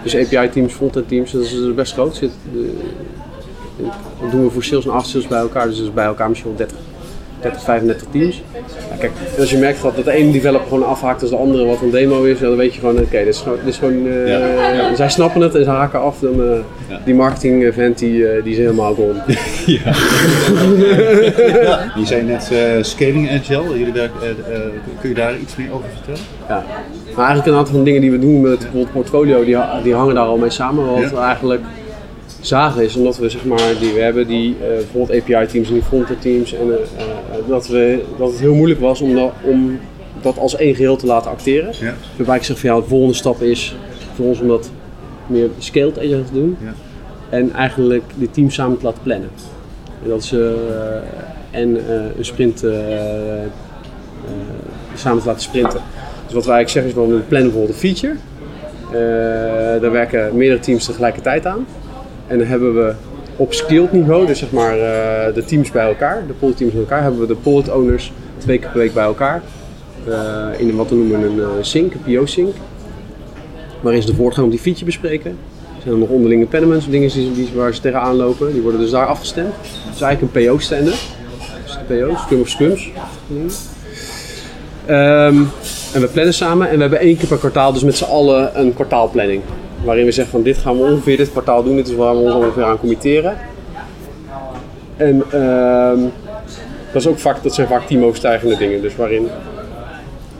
dus 0.03 0.15
API 0.15 0.49
teams, 0.49 0.73
frontend 0.73 1.07
teams, 1.07 1.31
dat 1.31 1.41
is 1.41 1.73
best 1.75 1.93
groot. 1.93 2.15
Zit, 2.15 2.31
de, 2.53 2.73
dat 4.21 4.31
doen 4.31 4.43
we 4.43 4.49
voor 4.49 4.63
sales 4.63 4.85
en 4.85 4.91
after 4.91 5.11
sales 5.11 5.27
bij 5.27 5.39
elkaar. 5.39 5.67
Dus 5.67 5.77
dat 5.77 5.85
is 5.85 5.93
bij 5.93 6.05
elkaar 6.05 6.29
misschien 6.29 6.49
wel 6.49 6.67
30, 6.67 6.77
30 7.41 7.63
35 7.63 8.07
teams. 8.11 8.41
Ja, 8.89 8.95
kijk, 8.99 9.11
als 9.39 9.49
je 9.49 9.57
merkt 9.57 9.81
dat, 9.81 9.95
dat 9.95 10.05
de 10.05 10.11
ene 10.11 10.31
developer 10.31 10.67
gewoon 10.67 10.85
afhaakt 10.85 11.21
als 11.21 11.29
de 11.29 11.37
andere 11.37 11.65
wat 11.65 11.81
een 11.81 11.91
demo 11.91 12.23
is, 12.23 12.39
dan 12.39 12.55
weet 12.55 12.73
je 12.73 12.79
gewoon, 12.79 12.95
oké, 12.95 13.03
okay, 13.03 13.23
dit 13.23 13.33
is 13.33 13.41
gewoon, 13.41 13.57
dit 13.57 13.67
is 13.67 13.77
gewoon 13.77 14.05
uh, 14.05 14.27
ja, 14.27 14.69
ja. 14.71 14.95
zij 14.95 15.09
snappen 15.09 15.41
het 15.41 15.55
en 15.55 15.63
ze 15.63 15.69
haken 15.69 16.01
af. 16.01 16.19
Dan, 16.19 16.41
uh, 16.41 16.95
die 17.05 17.15
marketing 17.15 17.63
event 17.63 17.97
die, 17.97 18.17
uh, 18.17 18.43
die 18.43 18.51
is 18.51 18.57
helemaal 18.57 18.93
gone. 18.93 19.21
ja. 19.65 19.93
Je 21.95 22.05
zei 22.11 22.23
net 22.23 22.51
scaling 22.85 23.29
agile, 23.31 23.77
jullie 23.77 23.93
werk, 23.93 24.11
kun 24.99 25.09
je 25.09 25.15
daar 25.15 25.37
iets 25.37 25.55
meer 25.55 25.73
over 25.73 25.89
vertellen? 25.95 26.21
Ja, 26.47 26.63
maar 27.15 27.25
eigenlijk 27.25 27.47
een 27.47 27.53
aantal 27.53 27.73
van 27.73 27.83
de 27.83 27.85
dingen 27.85 28.01
die 28.01 28.11
we 28.11 28.19
doen 28.19 28.41
met 28.41 28.59
bijvoorbeeld 28.59 28.91
portfolio, 28.91 29.43
die, 29.43 29.57
die 29.83 29.93
hangen 29.93 30.15
daar 30.15 30.25
al 30.25 30.37
mee 30.37 30.49
samen. 30.49 30.85
Want 30.85 31.13
eigenlijk 31.13 31.61
zagen 32.41 32.83
is 32.83 32.95
omdat 32.95 33.17
we 33.17 33.29
zeg 33.29 33.45
maar, 33.45 33.73
die, 33.79 33.93
we 33.93 33.99
hebben 33.99 34.27
die 34.27 34.49
uh, 34.49 34.67
bijvoorbeeld 34.67 35.21
API-teams 35.21 35.67
en 35.67 35.73
die 35.73 35.83
frontend 35.83 36.21
teams 36.21 36.53
en 36.53 36.67
uh, 36.67 36.73
dat, 37.47 37.67
we, 37.67 38.03
dat 38.17 38.31
het 38.31 38.39
heel 38.39 38.55
moeilijk 38.55 38.79
was 38.79 39.01
om 39.01 39.15
dat, 39.15 39.31
om 39.43 39.79
dat 40.21 40.37
als 40.37 40.55
één 40.55 40.75
geheel 40.75 40.95
te 40.95 41.05
laten 41.05 41.31
acteren. 41.31 41.73
Ja. 41.79 41.93
Waarbij 42.17 42.35
ik 42.35 42.43
zeg 42.43 42.59
van 42.59 42.69
ja, 42.69 42.75
de 42.75 42.87
volgende 42.87 43.13
stap 43.13 43.41
is 43.41 43.75
voor 44.15 44.25
ons 44.25 44.39
om 44.39 44.47
dat 44.47 44.71
meer 45.27 45.49
scaled 45.57 45.97
agile 45.97 46.23
te 46.23 46.33
doen. 46.33 46.57
Ja. 46.63 46.73
En 47.29 47.53
eigenlijk 47.53 48.03
de 48.17 48.31
teams 48.31 48.53
samen 48.53 48.77
te 48.77 48.83
laten 48.83 49.03
plannen. 49.03 49.29
En 50.03 50.09
dat 50.09 50.23
is 50.23 50.31
en 51.51 51.79
een 52.17 52.25
sprint 52.25 52.59
samen 54.95 55.21
te 55.21 55.27
laten 55.27 55.41
sprinten. 55.41 55.81
Dus 56.25 56.33
wat 56.33 56.45
wij 56.45 56.55
eigenlijk 56.55 56.69
zeggen 56.69 57.11
is 57.11 57.17
we 57.17 57.27
plannen 57.27 57.51
bijvoorbeeld 57.51 57.83
een 57.83 57.89
feature. 57.89 58.15
daar 59.81 59.91
werken 59.91 60.37
meerdere 60.37 60.59
teams 60.59 60.85
tegelijkertijd 60.85 61.45
aan. 61.45 61.65
En 62.29 62.37
dan 62.37 62.47
hebben 62.47 62.75
we 62.75 62.93
op 63.35 63.53
skilled 63.53 63.91
niveau, 63.91 64.25
dus 64.25 64.39
zeg 64.39 64.51
maar 64.51 64.77
uh, 64.77 65.33
de 65.33 65.43
teams 65.45 65.71
bij 65.71 65.87
elkaar, 65.87 66.23
de 66.27 66.33
product 66.33 66.57
teams 66.57 66.73
bij 66.73 66.81
elkaar, 66.81 67.01
hebben 67.01 67.19
we 67.19 67.27
de 67.27 67.35
product 67.35 67.71
owners 67.71 68.11
twee 68.37 68.59
keer 68.59 68.69
per 68.69 68.79
week 68.79 68.93
bij 68.93 69.03
elkaar. 69.03 69.41
Uh, 70.07 70.47
in 70.57 70.75
wat 70.75 70.89
we 70.89 70.95
noemen 70.95 71.21
een 71.21 71.35
uh, 71.35 71.47
sync, 71.61 71.93
een 71.93 72.15
PO-sync. 72.15 72.55
Waarin 73.81 74.01
ze 74.01 74.07
de 74.07 74.15
voortgang 74.15 74.45
op 74.45 74.51
die 74.51 74.61
feature 74.61 74.85
bespreken. 74.85 75.31
Er 75.75 75.81
zijn 75.81 75.93
er 75.93 75.99
nog 75.99 76.09
onderlinge 76.09 76.41
impediments, 76.41 76.89
dingen 76.89 77.09
die, 77.09 77.31
die, 77.33 77.49
waar 77.55 77.73
ze 77.73 77.81
tegenaan 77.81 78.15
lopen. 78.15 78.53
Die 78.53 78.61
worden 78.61 78.79
dus 78.79 78.91
daar 78.91 79.05
afgestemd. 79.05 79.53
Het 79.85 79.95
is 79.95 80.01
eigenlijk 80.01 80.35
een 80.35 80.45
PO-stander. 80.45 80.95
Dus 81.63 81.77
de 81.87 81.95
PO, 81.95 82.15
Scrum 82.15 82.39
of 82.39 82.49
Scrums. 82.49 82.91
Um, 84.89 85.47
en 85.93 86.01
we 86.01 86.09
plannen 86.11 86.33
samen 86.33 86.69
en 86.69 86.75
we 86.75 86.81
hebben 86.81 86.99
één 86.99 87.17
keer 87.17 87.27
per 87.27 87.37
kwartaal 87.37 87.73
dus 87.73 87.83
met 87.83 87.97
z'n 87.97 88.03
allen 88.03 88.59
een 88.59 88.73
kwartaalplanning 88.73 89.41
waarin 89.83 90.05
we 90.05 90.11
zeggen 90.11 90.33
van 90.33 90.43
dit 90.43 90.57
gaan 90.57 90.77
we 90.77 90.83
ongeveer 90.83 91.17
dit 91.17 91.31
kwartaal 91.31 91.63
doen, 91.63 91.75
dit 91.75 91.87
is 91.87 91.95
waar 91.95 92.15
we 92.15 92.21
ons 92.21 92.33
ongeveer 92.33 92.63
aan 92.63 92.79
committeren. 92.79 93.37
En 94.97 95.23
uh, 95.33 96.11
dat, 96.91 97.01
is 97.01 97.07
ook 97.07 97.19
vaak, 97.19 97.43
dat 97.43 97.53
zijn 97.53 97.67
vaak 97.67 97.87
teamoverstijgende 97.87 98.57
dingen, 98.57 98.81
dus 98.81 98.95
waarin 98.95 99.27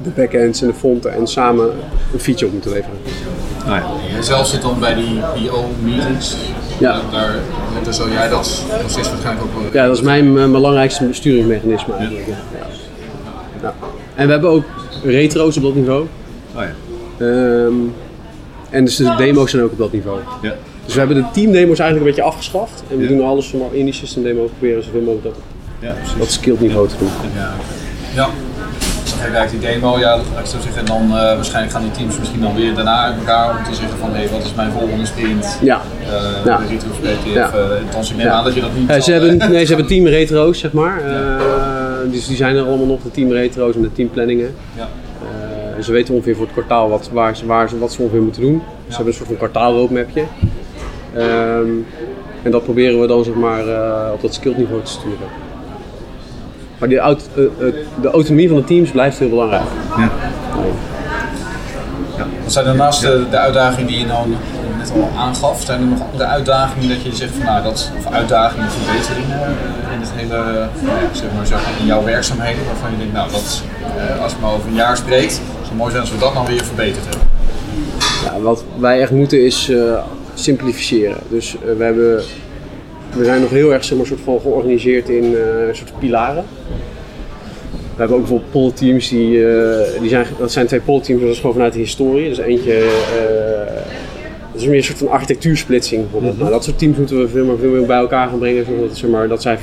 de 0.04 0.10
backends 0.10 0.62
en 0.62 0.68
de 0.68 0.74
fronten 0.74 1.14
en 1.14 1.28
samen 1.28 1.72
een 2.14 2.20
feature 2.20 2.46
op 2.46 2.52
moeten 2.52 2.72
leveren. 2.72 2.98
Nou 3.66 3.78
ja. 3.78 4.16
En 4.16 4.24
zelf 4.24 4.48
zit 4.48 4.62
dan 4.62 4.80
bij 4.80 4.96
die 4.96 5.20
PO-meetings. 5.34 6.36
Ja. 6.80 7.02
Daar, 7.12 7.36
daar 7.84 7.94
zou 7.94 8.12
jij 8.12 8.30
dat 8.30 8.64
steeds 8.86 9.10
waarschijnlijk 9.10 9.46
ook 9.46 9.62
wel... 9.62 9.74
Ja, 9.74 9.88
dat 9.88 9.96
is 9.96 10.02
mijn, 10.02 10.34
mijn 10.34 10.52
belangrijkste 10.52 11.06
besturingsmechanisme 11.06 11.94
eigenlijk. 11.94 12.28
Ja. 12.28 12.34
Ja. 12.54 12.68
ja. 13.62 13.74
En 14.16 14.26
we 14.26 14.32
hebben 14.32 14.50
ook 14.50 14.64
retro's 15.04 15.58
op 15.58 15.64
dat 15.64 15.76
niveau. 15.76 16.08
Oh 16.56 16.62
ja. 16.62 17.26
Um, 17.26 17.94
en 18.70 18.86
dus 18.86 18.96
de 18.96 19.16
demo's 19.18 19.52
zijn 19.52 19.64
ook 19.64 19.72
op 19.72 19.78
dat 19.78 19.92
niveau. 19.92 20.20
Ja. 20.42 20.56
Dus 20.86 20.94
we 20.98 21.00
hebben 21.00 21.18
de 21.18 21.32
teamdemo's 21.34 21.80
eigenlijk 21.80 22.00
een 22.00 22.16
beetje 22.16 22.32
afgeschaft. 22.32 22.84
En 22.92 22.98
we 22.98 23.08
doen 23.08 23.22
alles 23.22 23.48
van 23.48 23.62
in 23.72 23.86
die 23.86 23.94
system 23.94 24.24
demo 24.24 24.46
proberen 24.46 24.84
zoveel 24.84 25.02
mogelijk 25.02 25.24
dat, 25.24 25.36
ja, 25.80 25.96
dat 26.18 26.32
skilled 26.32 26.60
niveau 26.60 26.88
te 26.88 26.96
doen. 27.00 27.10
Ja. 27.36 27.54
ja. 28.16 28.30
Kijk, 29.32 29.50
die 29.50 29.60
demo, 29.60 30.00
ja, 30.00 30.18
laat 30.18 30.40
ik 30.40 30.46
zo 30.46 30.58
zeggen, 30.62 30.80
en 30.80 30.86
dan 30.86 31.04
uh, 31.06 31.12
waarschijnlijk 31.12 31.74
gaan 31.74 31.82
die 31.82 31.92
teams 31.92 32.20
misschien 32.20 32.42
dan 32.42 32.56
weer 32.56 32.74
daarna 32.76 33.04
uit 33.04 33.16
elkaar 33.18 33.58
om 33.58 33.64
te 33.64 33.76
zeggen 33.76 33.98
van 33.98 34.10
hé, 34.10 34.18
hey, 34.18 34.30
wat 34.30 34.44
is 34.44 34.54
mijn 34.54 34.72
volgende 34.72 35.06
sprint? 35.06 35.58
Ja. 35.62 35.82
Uh, 36.02 36.46
ja. 36.46 36.62
Retrospectief, 36.70 37.34
ja. 37.34 37.52
Uh, 37.54 38.18
neem 38.18 38.28
aan 38.28 38.44
dat 38.44 38.54
je 38.54 38.62
dat 38.62 38.70
niet 38.76 39.04
ze 39.04 39.12
hebben, 39.12 39.38
Nee, 39.38 39.66
ze 39.66 39.74
hebben 39.74 39.88
team 39.94 40.08
retro's, 40.08 40.60
zeg 40.60 40.72
maar. 40.72 41.02
dus 42.12 42.28
die 42.28 42.36
zijn 42.36 42.56
er 42.56 42.64
allemaal 42.64 42.86
nog, 42.86 43.02
de 43.04 43.12
team 43.12 43.32
retro's 43.32 43.76
en 43.76 43.82
de 43.82 43.92
teamplanningen. 43.92 44.56
Ja. 44.78 44.88
En 45.80 45.86
ze 45.86 45.92
weten 45.92 46.14
ongeveer 46.14 46.36
voor 46.36 46.46
het 46.46 46.54
kwartaal 46.54 46.90
wat, 46.90 47.10
waar 47.14 47.36
ze, 47.36 47.46
waar 47.46 47.70
ze, 47.70 47.80
wat 47.80 47.92
ze 47.92 48.02
ongeveer 48.02 48.22
moeten 48.22 48.42
doen. 48.42 48.62
Ze 48.88 48.96
hebben 48.96 49.08
een 49.08 49.14
soort 49.14 49.28
van 49.28 49.38
kwartaalroadmapje. 49.38 50.24
Um, 51.18 51.86
en 52.44 52.52
dat 52.52 52.64
proberen 52.64 53.02
we 53.02 53.08
dan 53.08 53.24
zeg 53.24 53.34
maar, 53.34 53.68
uh, 53.68 54.10
op 54.14 54.22
dat 54.22 54.34
skillniveau 54.34 54.82
te 54.84 54.92
sturen. 54.92 55.28
Maar 56.78 56.90
die 56.90 56.98
uh, 56.98 57.08
uh, 57.08 57.74
de 58.02 58.10
autonomie 58.12 58.48
van 58.48 58.58
de 58.58 58.64
teams 58.64 58.90
blijft 58.92 59.20
heel 59.20 59.30
belangrijk. 59.30 59.64
Ja. 59.98 60.10
Ja. 62.18 62.26
Wat 62.44 62.52
zijn 62.52 62.66
daarnaast 62.66 63.02
de, 63.02 63.26
de 63.30 63.38
uitdagingen 63.38 63.88
die 63.88 64.00
je 64.00 64.06
nou 64.06 64.28
net 64.78 64.92
al 64.92 65.10
aangaf? 65.18 65.62
Zijn 65.62 65.82
er 65.82 65.88
nog 65.88 66.02
andere 66.12 66.24
uitdagingen 66.24 66.90
dat 66.90 67.02
je 67.04 67.16
zegt 67.16 67.34
van 67.36 67.46
nou 67.46 67.64
dat, 67.64 67.92
of 67.98 68.12
uitdagingen, 68.12 68.68
verbeteringen 68.70 69.42
eh, 69.42 69.94
in 69.94 70.00
het 70.00 70.12
hele, 70.16 70.68
zeg 71.12 71.30
maar, 71.36 71.48
zeg 71.48 71.62
in 71.80 71.86
jouw 71.86 72.04
werkzaamheden 72.04 72.66
waarvan 72.66 72.92
je 72.92 72.98
denkt 72.98 73.14
nou 73.14 73.32
dat 73.32 73.64
als 74.22 74.32
je 74.32 74.38
maar 74.42 74.52
over 74.52 74.68
een 74.68 74.76
jaar 74.76 74.98
spreekt, 74.98 75.42
zou 75.70 75.82
mooi 75.82 75.92
zijn 75.92 76.02
als 76.02 76.12
we 76.12 76.18
dat 76.18 76.34
dan 76.34 76.46
weer 76.46 76.64
verbeterd 76.64 77.06
hebben. 77.06 77.28
Ja, 78.24 78.40
wat 78.40 78.64
wij 78.80 79.02
echt 79.02 79.12
moeten 79.12 79.46
is 79.46 79.70
uh, 79.70 80.04
simplificeren. 80.34 81.18
Dus 81.30 81.56
we 81.78 81.84
hebben 81.84 82.24
we 83.16 83.24
zijn 83.24 83.42
nog 83.42 83.50
heel 83.50 83.74
erg 83.74 83.84
zeg 83.84 83.98
maar, 83.98 84.08
soort 84.08 84.20
van 84.24 84.40
georganiseerd 84.42 85.10
in 85.10 85.24
uh, 85.24 85.40
soort 85.72 86.00
pilaren. 86.00 86.44
We 87.72 88.06
hebben 88.06 88.18
ook 88.18 88.24
bijvoorbeeld 88.24 88.52
polteams, 88.52 89.10
die, 89.10 89.46
die 90.00 90.10
zijn, 90.10 90.26
dat 90.38 90.52
zijn 90.52 90.68
twee 90.68 90.80
polteams, 90.80 91.22
dat 91.22 91.30
is 91.30 91.40
gewoon 91.40 91.54
vanuit 91.54 91.74
de 91.74 91.80
historie. 91.80 92.30
Dus 92.30 92.38
eentje, 92.38 92.90
dat 94.52 94.62
is 94.62 94.68
meer 94.68 94.78
een 94.78 94.84
soort 94.84 94.98
van 94.98 95.10
architectuursplitsing 95.10 96.02
bijvoorbeeld. 96.02 96.34
Mm 96.34 96.40
-hmm. 96.40 96.50
nou, 96.50 96.58
dat 96.60 96.64
soort 96.64 96.80
teams 96.80 96.98
moeten 96.98 97.20
we 97.20 97.28
veel 97.28 97.46
meer, 97.46 97.58
veel 97.58 97.72
meer 97.72 97.86
bij 97.86 97.98
elkaar 97.98 98.28
gaan 98.30 98.40
brengen, 98.40 98.66
zodat 98.66 98.98
zeg 98.98 99.10
maar, 99.10 99.28
dat 99.28 99.42
zij, 99.42 99.58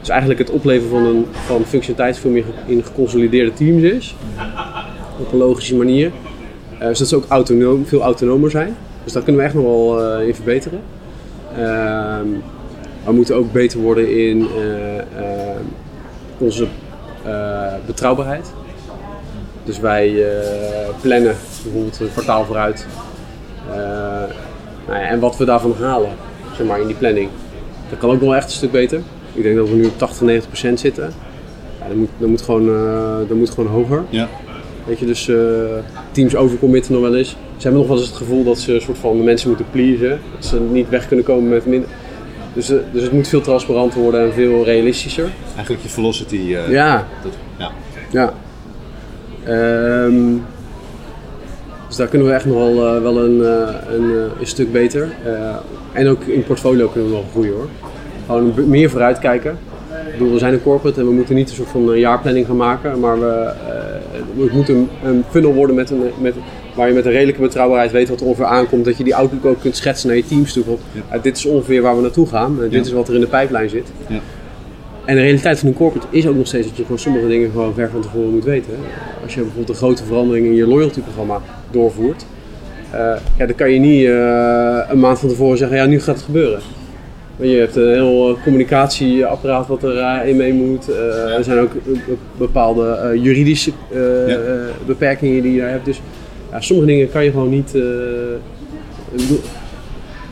dus 0.00 0.08
eigenlijk 0.08 0.40
het 0.40 0.50
opleveren 0.50 0.90
van, 0.90 1.04
een, 1.04 1.26
van 1.46 1.64
functionaliteit 1.64 2.18
veel 2.18 2.30
meer 2.30 2.44
in 2.66 2.84
geconsolideerde 2.84 3.52
teams 3.52 3.82
is. 3.82 4.14
Op 5.18 5.32
een 5.32 5.38
logische 5.38 5.76
manier. 5.76 6.10
Uh, 6.72 6.78
zodat 6.78 7.08
ze 7.08 7.16
ook 7.16 7.26
autonoom, 7.28 7.86
veel 7.86 8.00
autonomer 8.00 8.50
zijn. 8.50 8.76
Dus 9.04 9.12
daar 9.12 9.22
kunnen 9.22 9.40
we 9.40 9.46
echt 9.46 9.56
nog 9.56 9.64
wel 9.64 10.20
in 10.20 10.34
verbeteren. 10.34 10.80
Ehm, 11.56 12.26
we 13.04 13.12
moeten 13.12 13.36
ook 13.36 13.52
beter 13.52 13.80
worden 13.80 14.18
in 14.28 14.46
onze 16.38 16.66
uh, 17.26 17.72
betrouwbaarheid. 17.86 18.52
Dus 19.64 19.80
wij 19.80 20.26
plannen 21.00 21.34
bijvoorbeeld 21.62 22.00
een 22.00 22.10
kwartaal 22.12 22.44
vooruit. 22.44 22.86
Nou 24.86 24.98
ja, 25.00 25.08
en 25.08 25.20
wat 25.20 25.36
we 25.36 25.44
daarvan 25.44 25.74
halen, 25.80 26.10
zeg 26.56 26.66
maar, 26.66 26.80
in 26.80 26.86
die 26.86 26.96
planning. 26.96 27.28
Dat 27.90 27.98
kan 27.98 28.10
ook 28.10 28.20
nog 28.20 28.34
echt 28.34 28.44
een 28.44 28.50
stuk 28.50 28.72
beter. 28.72 29.00
Ik 29.32 29.42
denk 29.42 29.56
dat 29.56 29.68
we 29.68 29.74
nu 29.74 29.84
op 29.84 29.98
80, 29.98 30.20
90 30.20 30.48
procent 30.50 30.80
zitten. 30.80 31.12
Ja, 31.80 31.88
dat, 31.88 31.96
moet, 31.96 32.08
dat, 32.18 32.28
moet 32.28 32.42
gewoon, 32.42 32.66
dat 33.28 33.36
moet 33.36 33.50
gewoon 33.50 33.70
hoger. 33.70 34.04
Ja. 34.08 34.28
Weet 34.86 34.98
je, 34.98 35.06
dus 35.06 35.30
teams 36.10 36.36
overcommitten 36.36 36.92
nog 36.92 37.02
wel 37.02 37.16
eens. 37.16 37.28
Ze 37.28 37.62
hebben 37.62 37.80
nog 37.80 37.88
wel 37.88 37.98
eens 37.98 38.06
het 38.06 38.16
gevoel 38.16 38.44
dat 38.44 38.58
ze 38.58 38.74
een 38.74 38.80
soort 38.80 38.98
van 38.98 39.16
de 39.16 39.22
mensen 39.22 39.48
moeten 39.48 39.66
pleasen. 39.70 40.20
Dat 40.34 40.44
ze 40.44 40.60
niet 40.60 40.88
weg 40.88 41.06
kunnen 41.06 41.24
komen 41.24 41.48
met 41.48 41.66
minder. 41.66 41.88
Dus, 42.52 42.70
uh, 42.70 42.78
dus 42.92 43.02
het 43.02 43.12
moet 43.12 43.28
veel 43.28 43.40
transparanter 43.40 44.00
worden 44.00 44.20
en 44.20 44.32
veel 44.32 44.64
realistischer. 44.64 45.30
Eigenlijk 45.54 45.82
je 45.82 45.88
velocity. 45.88 46.36
Uh, 46.36 46.70
ja. 46.70 47.06
Dat, 47.22 47.32
ja. 47.56 47.70
ja. 48.10 48.32
Um, 50.04 50.44
dus 51.86 51.96
daar 51.96 52.08
kunnen 52.08 52.28
we 52.28 52.34
echt 52.34 52.44
nog 52.44 52.56
wel, 52.56 53.02
wel 53.02 53.18
een, 53.18 53.40
een, 53.94 54.30
een, 54.40 54.46
stuk 54.46 54.72
beter. 54.72 55.12
en 55.92 56.08
ook 56.08 56.22
in 56.22 56.44
portfolio 56.44 56.88
kunnen 56.88 57.10
we 57.10 57.16
nog 57.16 57.30
groeien 57.30 57.52
hoor. 57.52 57.68
Gewoon 58.26 58.68
meer 58.68 58.90
vooruitkijken. 58.90 59.58
Ik 60.06 60.12
bedoel, 60.12 60.32
we 60.32 60.38
zijn 60.38 60.52
een 60.52 60.62
corporate 60.62 61.00
en 61.00 61.06
we 61.06 61.12
moeten 61.12 61.34
niet 61.34 61.48
een 61.48 61.54
soort 61.54 61.68
van 61.68 61.98
jaarplanning 61.98 62.46
gaan 62.46 62.56
maken. 62.56 63.00
Maar 63.00 63.20
we, 63.20 63.52
het 64.38 64.52
moet 64.52 64.68
een, 64.68 64.88
een 65.04 65.24
funnel 65.30 65.54
worden 65.54 65.76
met 65.76 65.90
een, 65.90 66.02
met, 66.20 66.34
waar 66.74 66.88
je 66.88 66.94
met 66.94 67.04
een 67.04 67.12
redelijke 67.12 67.40
betrouwbaarheid 67.40 67.92
weet 67.92 68.08
wat 68.08 68.20
er 68.20 68.26
ongeveer 68.26 68.44
aankomt. 68.44 68.84
Dat 68.84 68.96
je 68.96 69.04
die 69.04 69.14
outlook 69.14 69.44
ook 69.44 69.60
kunt 69.60 69.76
schetsen 69.76 70.08
naar 70.08 70.16
je 70.16 70.26
teams 70.26 70.52
toe. 70.52 70.64
ja. 71.10 71.18
dit 71.18 71.36
is 71.36 71.46
ongeveer 71.46 71.82
waar 71.82 71.96
we 71.96 72.02
naartoe 72.02 72.26
gaan. 72.26 72.58
dit 72.70 72.86
is 72.86 72.92
wat 72.92 73.08
er 73.08 73.14
in 73.14 73.20
de 73.20 73.26
pijplijn 73.26 73.70
zit. 73.70 73.92
Ja. 74.08 74.20
En 75.04 75.14
de 75.14 75.20
realiteit 75.20 75.58
van 75.58 75.68
een 75.68 75.74
corporate 75.74 76.06
is 76.10 76.26
ook 76.26 76.36
nog 76.36 76.46
steeds 76.46 76.66
dat 76.66 76.76
je 76.76 76.82
gewoon 76.82 76.98
sommige 76.98 77.28
dingen 77.28 77.50
gewoon 77.50 77.74
ver 77.74 77.90
van 77.90 78.00
tevoren 78.00 78.30
moet 78.30 78.44
weten. 78.44 78.72
Als 79.22 79.34
je 79.34 79.40
bijvoorbeeld 79.40 79.68
een 79.68 79.74
grote 79.74 80.04
verandering 80.04 80.46
in 80.46 80.54
je 80.54 80.66
loyalty 80.66 81.00
programma 81.00 81.40
doorvoert. 81.70 82.26
Uh, 82.94 82.98
ja, 83.38 83.46
dan 83.46 83.54
kan 83.54 83.70
je 83.70 83.78
niet 83.78 84.02
uh, 84.02 84.78
een 84.88 84.98
maand 84.98 85.18
van 85.18 85.28
tevoren 85.28 85.58
zeggen, 85.58 85.76
ja 85.76 85.86
nu 85.86 86.00
gaat 86.00 86.14
het 86.14 86.24
gebeuren. 86.24 86.60
Je 87.42 87.56
hebt 87.56 87.76
een 87.76 87.92
heel 87.92 88.38
communicatieapparaat 88.42 89.66
wat 89.66 89.82
er 89.82 90.26
in 90.26 90.36
mee 90.36 90.52
moet. 90.52 90.88
Er 91.36 91.44
zijn 91.44 91.58
ook 91.58 91.72
bepaalde 92.36 93.18
juridische 93.22 93.72
beperkingen 94.86 95.42
die 95.42 95.52
je 95.52 95.60
daar 95.60 95.70
hebt. 95.70 95.84
Dus 95.84 96.00
ja, 96.50 96.60
sommige 96.60 96.88
dingen 96.88 97.10
kan 97.10 97.24
je 97.24 97.30
gewoon 97.30 97.50
niet. 97.50 97.72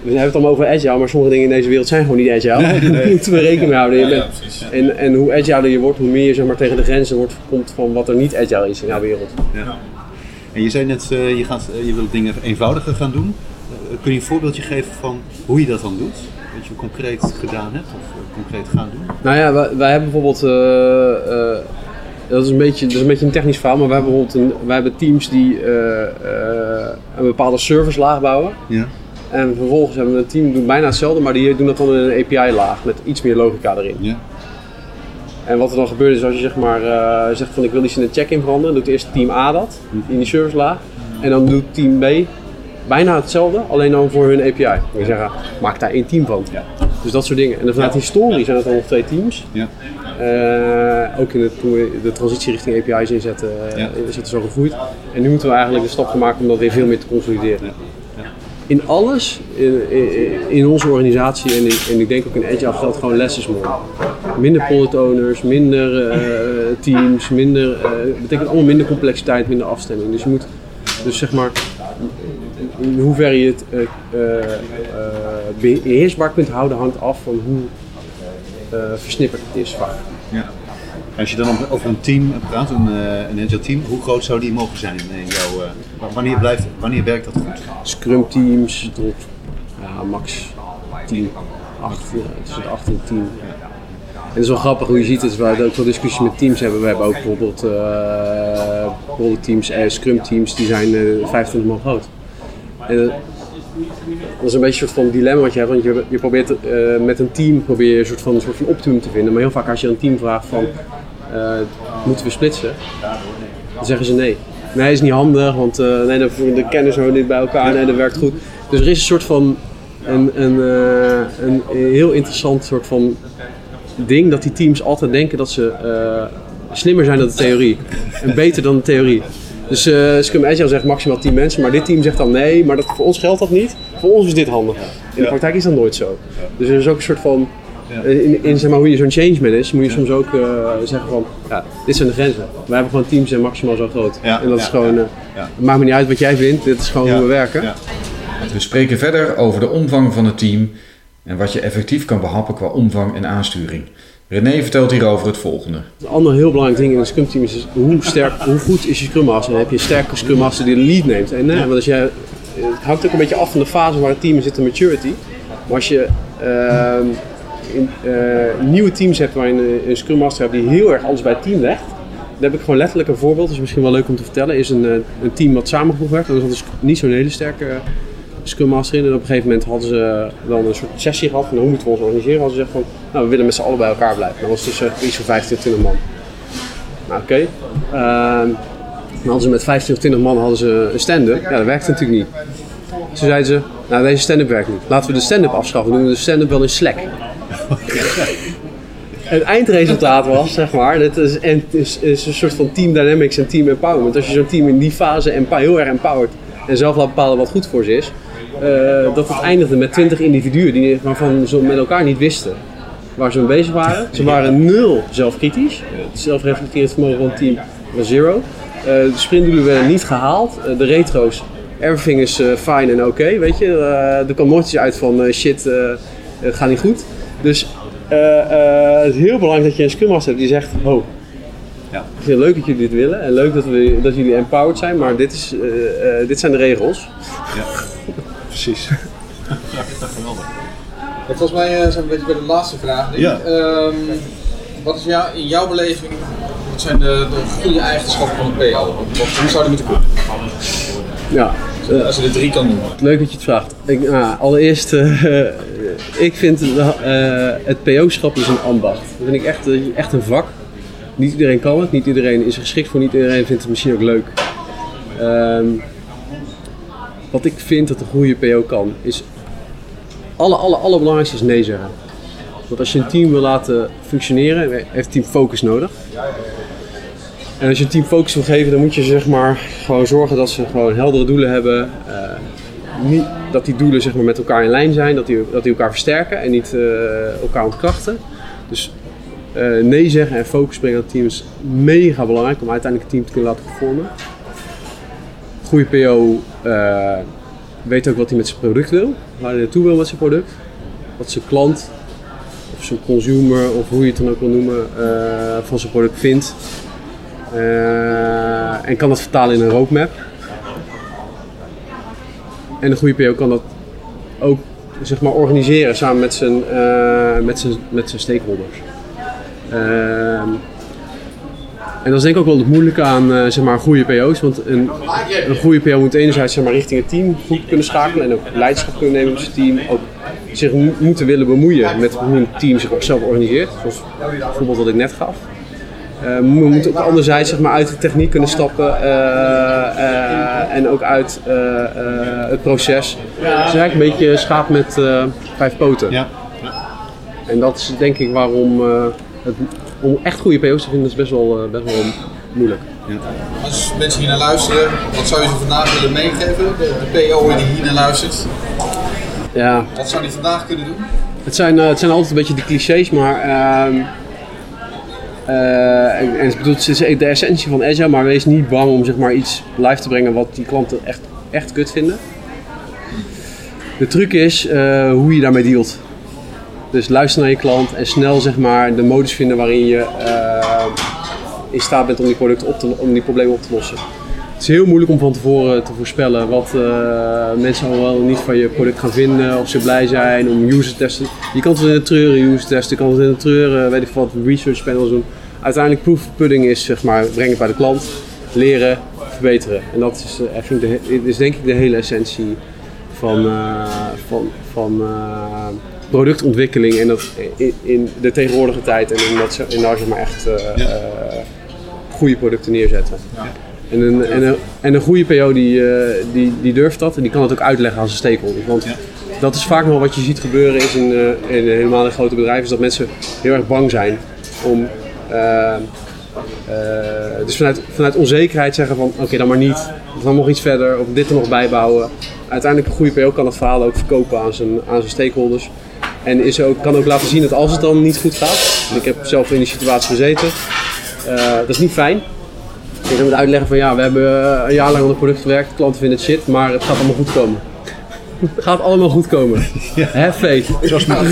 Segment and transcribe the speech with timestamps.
[0.02, 2.30] We hebben het allemaal over agile, maar sommige dingen in deze wereld zijn gewoon niet
[2.30, 2.60] agile.
[2.60, 4.08] Nee, Daar moeten we rekening mee houden.
[4.08, 4.26] Ja,
[4.70, 7.36] en, en hoe agile je wordt, hoe meer je zeg maar, tegen de grenzen wordt,
[7.48, 9.30] komt van wat er niet agile is in jouw wereld.
[9.54, 9.78] Ja.
[10.52, 13.34] En je zei net, uh, je, gaat, uh, je wilt dingen eenvoudiger gaan doen.
[13.72, 16.16] Uh, kun je een voorbeeldje geven van hoe je dat dan doet?
[16.70, 19.16] Je concreet gedaan hebt of concreet gaan doen?
[19.22, 20.40] Nou ja, wij, wij hebben bijvoorbeeld
[22.28, 24.52] dat is, een beetje, dat is een beetje een technisch verhaal, maar we hebben bijvoorbeeld
[24.52, 25.66] een, wij hebben teams die
[27.16, 28.52] een bepaalde servicelaag bouwen.
[28.66, 28.87] Ja.
[29.30, 31.94] En vervolgens hebben we een team die bijna hetzelfde, maar die doen dat dan in
[31.94, 33.96] een API-laag met iets meer logica erin.
[34.00, 34.16] Ja.
[35.44, 37.85] En wat er dan gebeurt is als je zeg maar, uh, zegt van ik wil
[37.85, 40.78] iets in de check-in veranderen, doet eerst team A dat, in die servicelaag.
[41.20, 42.04] En dan doet team B
[42.90, 44.81] bijna hetzelfde, alleen dan voor hun API.
[44.98, 46.44] Je zeggen, maak daar één team van.
[46.53, 46.62] Ja.
[47.03, 47.61] Dus dat soort dingen.
[47.61, 49.44] En vanuit historie zijn het al twee teams.
[49.53, 49.68] Ja.
[50.20, 53.88] Uh, ook in de, toen we de transitie richting API's inzetten, ja.
[54.09, 54.74] is het zo gegroeid.
[55.14, 57.07] En nu moeten we eigenlijk de stap gaan maken om dat weer veel meer te
[57.07, 57.66] consolideren.
[57.66, 57.72] Ja.
[58.16, 58.31] Ja.
[58.66, 62.72] In alles, in, in, in, onze organisatie en, in, en ik denk ook in Agile
[62.72, 63.68] geldt gewoon less is more.
[64.38, 70.11] Minder product owners, minder uh, teams, minder, uh, betekent allemaal minder complexiteit, minder afstemming.
[70.11, 70.46] Dus je moet,
[71.05, 71.50] dus zeg maar,
[72.80, 73.80] in hoeverre je het uh,
[75.82, 77.60] beheersbaar kunt houden hangt af van hoe
[78.96, 79.94] versnipperd het is vaak.
[80.28, 80.50] Ja.
[81.18, 84.52] Als je dan over een team praat, een, een agile team, hoe groot zou die
[84.52, 85.66] mogen zijn in jouw,
[86.12, 87.62] wanneer, blijft, wanneer werkt dat goed?
[87.82, 89.14] Scrum teams tot
[89.80, 90.46] ja, max
[91.06, 91.30] 10,
[91.80, 92.02] 8,
[92.44, 93.28] tussen de 8 en 10.
[94.30, 96.60] En het is wel grappig hoe je ziet, dat we ook wel discussies met teams
[96.60, 96.80] hebben.
[96.80, 102.08] We hebben ook bijvoorbeeld uh, teams, uh, scrum teams, die zijn uh, 25 man groot.
[102.90, 103.12] En,
[104.38, 106.53] dat is een beetje een soort van dilemma wat je hebt, want je, je probeert
[107.05, 109.33] met een team probeer je een soort van, een soort van optimum te vinden.
[109.33, 110.64] Maar heel vaak als je een team vraagt van,
[112.07, 112.74] moeten we splitsen?
[113.74, 114.36] Dan zeggen ze nee.
[114.74, 118.16] Nee, is niet handig, want nee, de, de kennis niet bij elkaar, nee, dat werkt
[118.16, 118.32] goed.
[118.70, 119.57] Dus er is een soort van,
[120.07, 120.59] een, een,
[121.43, 123.16] een heel interessant soort van
[124.07, 127.78] ding dat die teams altijd denken dat ze uh, slimmer zijn dan de theorie.
[128.22, 129.22] En beter dan de theorie.
[129.70, 132.76] Dus uh, Scrum Agile zegt maximaal 10 mensen, maar dit team zegt dan nee, maar
[132.76, 133.76] dat, voor ons geldt dat niet.
[133.98, 134.76] Voor ons is dit handig.
[135.14, 136.18] In de praktijk is dat nooit zo.
[136.56, 137.48] Dus er is ook een soort van,
[138.04, 141.08] in, in zeg maar, hoe je zo'n change manage, moet je soms ook uh, zeggen
[141.08, 142.44] van, ja, dit zijn de grenzen.
[142.66, 144.18] We hebben gewoon teams en maximaal zo groot.
[144.22, 145.02] en dat is gewoon, uh,
[145.34, 147.74] het maakt me niet uit wat jij vindt, dit is gewoon hoe we werken.
[148.52, 150.70] We spreken verder over de omvang van het team
[151.22, 153.82] en wat je effectief kan behappen qua omvang en aansturing.
[154.33, 155.78] René vertelt hierover het volgende.
[156.01, 158.99] Een ander heel belangrijk ding in een Scrum team is hoe, sterk, hoe goed is
[158.99, 159.53] je Scrum Master.
[159.53, 161.33] En heb je een sterke Scrum Master die de lead neemt.
[161.33, 161.99] En, want als jij,
[162.55, 164.62] het hangt ook een beetje af van de fase waar het team in zit, de
[164.62, 165.12] maturity.
[165.66, 166.07] Maar als je
[166.43, 171.22] uh, in, uh, nieuwe teams hebt waarin een Scrum Master hebt die heel erg alles
[171.22, 171.85] bij het team legt.
[172.39, 174.59] Daar heb ik gewoon letterlijk een voorbeeld, dat is misschien wel leuk om te vertellen.
[174.59, 176.26] Is een, eh, een team wat samengevoegd werd.
[176.26, 177.66] Dat dus niet zo'n hele sterke
[178.43, 179.05] Scrum Master in.
[179.05, 181.86] En op een gegeven moment hadden ze dan een soort sessie gehad van hoe moeten
[181.86, 182.41] we ons organiseren.
[182.41, 184.41] Hadden ze gezegd van, nou we willen met z'n allen bij elkaar blijven.
[184.41, 185.97] Dat was dus uh, iets van 25 man.
[187.09, 187.32] Nou oké.
[187.32, 187.49] Okay.
[187.93, 188.57] Uh,
[189.11, 191.43] dan hadden ze met 25 man hadden ze een stand-up.
[191.43, 192.26] Ja, dat werkte natuurlijk niet.
[192.88, 194.80] Toen zeiden ze, nou deze stand-up werkt niet.
[194.86, 195.93] Laten we de stand-up afschaffen.
[195.93, 196.97] Doen we de stand-up wel in Slack.
[199.30, 203.38] het eindresultaat was, zeg maar, dit is, en is, is een soort van team dynamics
[203.38, 204.16] en team empowerment.
[204.16, 206.30] Als je zo'n team in die fase heel erg empowert
[206.66, 208.12] en zelf laat bepalen wat goed voor ze is,
[208.62, 212.52] uh, dat het eindigde met 20 individuen die, waarvan ze met elkaar niet wisten
[213.14, 214.08] waar ze mee bezig waren.
[214.12, 215.82] Ze waren nul zelfkritisch.
[216.11, 217.58] Het zelfreflecterend vermogen van het team
[217.94, 218.36] was zero.
[218.36, 220.58] Uh, de sprintdoelen werden niet gehaald.
[220.68, 221.42] Uh, de retro's,
[221.80, 223.76] everything is fine en oké, okay, weet je.
[224.28, 225.70] er kwam nooit iets uit van shit,
[226.38, 227.04] het gaat niet goed.
[227.40, 227.66] Dus
[228.08, 231.04] het is heel belangrijk dat je een scrum master hebt die zegt, oh,
[231.92, 231.98] ja.
[231.98, 234.78] Ik vind het leuk dat jullie dit willen en leuk dat, we, dat jullie empowered
[234.78, 235.54] zijn, maar dit, is,
[236.26, 237.08] dit zijn de regels.
[237.56, 237.98] Ja
[238.51, 238.88] precies.
[240.16, 240.46] Geweldig.
[241.26, 243.16] volgens mij zijn we een beetje bij de laatste vraag.
[243.16, 243.40] Ja.
[243.46, 243.94] Um,
[244.82, 246.12] wat is jou, in jouw beleving,
[246.70, 249.07] wat zijn de, de goede eigenschappen van een PO?
[249.18, 250.09] Wat, hoe zou die moeten kunnen?
[251.30, 251.55] Ja.
[252.05, 252.84] Als je er drie kan noemen.
[253.01, 253.74] Leuk dat je het vraagt.
[253.84, 255.22] Ik, nou, allereerst, uh,
[256.26, 256.88] ik vind uh,
[257.64, 259.01] het PO-schap is een ambacht.
[259.01, 260.46] Dat vind ik echt, echt een vak.
[261.14, 263.92] Niet iedereen kan het, niet iedereen is er geschikt voor, niet iedereen vindt het misschien
[263.92, 264.24] ook leuk.
[265.20, 265.82] Um,
[267.31, 269.22] wat ik vind dat een goede PO kan, is
[270.37, 271.89] alle, alle, allerbelangrijkste is nee zeggen.
[272.68, 275.91] Want als je een team wil laten functioneren, heeft het team focus nodig.
[277.59, 280.37] En als je een team focus wil geven, dan moet je zeg maar gewoon zorgen
[280.37, 281.91] dat ze gewoon heldere doelen hebben.
[282.09, 285.62] Uh, niet, dat die doelen zeg maar, met elkaar in lijn zijn, dat die, dat
[285.62, 288.18] die elkaar versterken en niet uh, elkaar ontkrachten.
[288.68, 288.93] Dus
[289.57, 293.11] uh, nee zeggen en focus brengen aan het team is mega belangrijk om uiteindelijk het
[293.11, 294.07] team te kunnen laten performen
[295.70, 297.18] goede PO uh,
[297.82, 300.50] weet ook wat hij met zijn product wil, waar hij naartoe wil met zijn product.
[301.16, 301.90] Wat zijn klant
[302.76, 306.18] of zijn consumer of hoe je het dan ook wil noemen uh, van zijn product
[306.18, 306.54] vindt.
[307.54, 310.10] Uh, en kan dat vertalen in een roadmap.
[312.80, 313.62] En een goede PO kan dat
[314.38, 314.58] ook
[315.02, 316.54] zeg maar, organiseren samen met zijn,
[317.44, 318.76] met zijn, met zijn stakeholders.
[322.03, 324.40] En dat is denk ik ook wel het moeilijke aan uh, zeg maar, goede PO's.
[324.40, 324.90] Want een,
[325.48, 328.40] een goede PO moet enerzijds zeg maar, richting het team goed kunnen schakelen en ook
[328.55, 329.78] leiderschap kunnen nemen met zijn team.
[329.88, 330.01] Ook
[330.53, 333.68] zich moeten willen bemoeien met hoe een team zich zelf organiseert.
[333.80, 335.36] Zoals het voorbeeld wat ik net gaf.
[336.24, 341.03] Uh, we moeten ook anderzijds zeg maar, uit de techniek kunnen stappen uh, en ook
[341.03, 341.40] uit
[342.51, 343.16] het proces.
[343.40, 344.98] Het is eigenlijk een beetje schaap met
[345.57, 346.11] vijf poten.
[346.11, 346.28] Ja.
[347.46, 348.80] En dat is denk ik waarom
[349.42, 349.55] het
[350.01, 352.05] om echt goede PO's te vinden is best wel, uh, best wel
[352.53, 352.80] moeilijk.
[353.09, 353.16] Ja.
[353.64, 356.64] Als mensen hier naar luisteren, wat zou je ze vandaag willen meegeven?
[356.78, 358.46] De, de PO die hier naar luistert.
[359.53, 359.84] Ja.
[359.96, 360.96] Wat zou die vandaag kunnen doen?
[361.44, 363.84] Het zijn, uh, het zijn altijd een beetje de clichés, maar uh,
[366.20, 369.16] en, en het, het is de essentie van Agile, maar wees niet bang om zeg
[369.16, 371.20] maar, iets live te brengen wat die klanten echt,
[371.51, 372.18] echt kut vinden.
[373.98, 374.68] De truc is
[375.12, 375.98] hoe je daarmee dealt.
[376.91, 380.84] Dus luister naar je klant en snel zeg maar, de modus vinden waarin je uh,
[381.70, 383.97] in staat bent om die, producten op te, om die problemen op te lossen.
[384.53, 388.38] Het is heel moeilijk om van tevoren te voorspellen wat uh, mensen al wel niet
[388.38, 391.26] van je product gaan vinden, of ze blij zijn, om user testen.
[391.55, 394.03] Je kan het in de treuren user testen, je kan het in de treuren, weet
[394.03, 395.24] ik wat, research panels doen.
[395.61, 398.05] Uiteindelijk proof pudding is zeg maar, brengen bij de klant,
[398.53, 399.82] leren, verbeteren.
[399.95, 400.41] En dat is,
[400.72, 402.57] uh, is denk ik de hele essentie
[403.12, 403.51] van,
[404.28, 405.03] van, van
[406.11, 407.22] productontwikkeling en dat
[407.56, 410.54] in, in, de tegenwoordige tijd en in dat in zeg maar echt uh,
[412.11, 413.16] goede producten neerzetten.
[413.34, 413.52] Ja.
[413.90, 417.22] En, een, en, een, en een goede PO die, uh, die, die durft dat en
[417.22, 418.66] die kan het ook uitleggen aan zijn stakeholders.
[418.66, 418.94] Want ja.
[419.40, 421.12] dat is vaak nog wat je ziet gebeuren is in,
[421.46, 423.06] in helemaal in grote bedrijven, is dat mensen
[423.42, 424.18] heel erg bang zijn
[424.64, 424.88] om
[427.46, 429.90] dus vanuit, vanuit onzekerheid zeggen van oké, dan maar niet.
[430.22, 432.11] Dan nog iets verder of dit er nog bijbouwen.
[432.48, 435.70] Uiteindelijk een goede PO kan het verhaal ook verkopen aan zijn, aan zijn stakeholders.
[436.22, 438.90] En is ook, kan ook laten zien dat als het dan niet goed gaat.
[438.94, 440.48] Ik heb zelf in die situatie gezeten.
[441.28, 442.20] Uh, dat is niet fijn.
[443.16, 444.22] Je moet uitleggen van ja, we hebben
[444.68, 445.74] een jaar lang aan het product gewerkt.
[445.76, 447.58] Klanten vinden het shit, maar het gaat allemaal goed komen.
[448.56, 449.66] gaat allemaal goed komen.
[449.94, 450.32] Ja.
[450.32, 450.66] Faith.
[450.82, 451.18] Zoals met...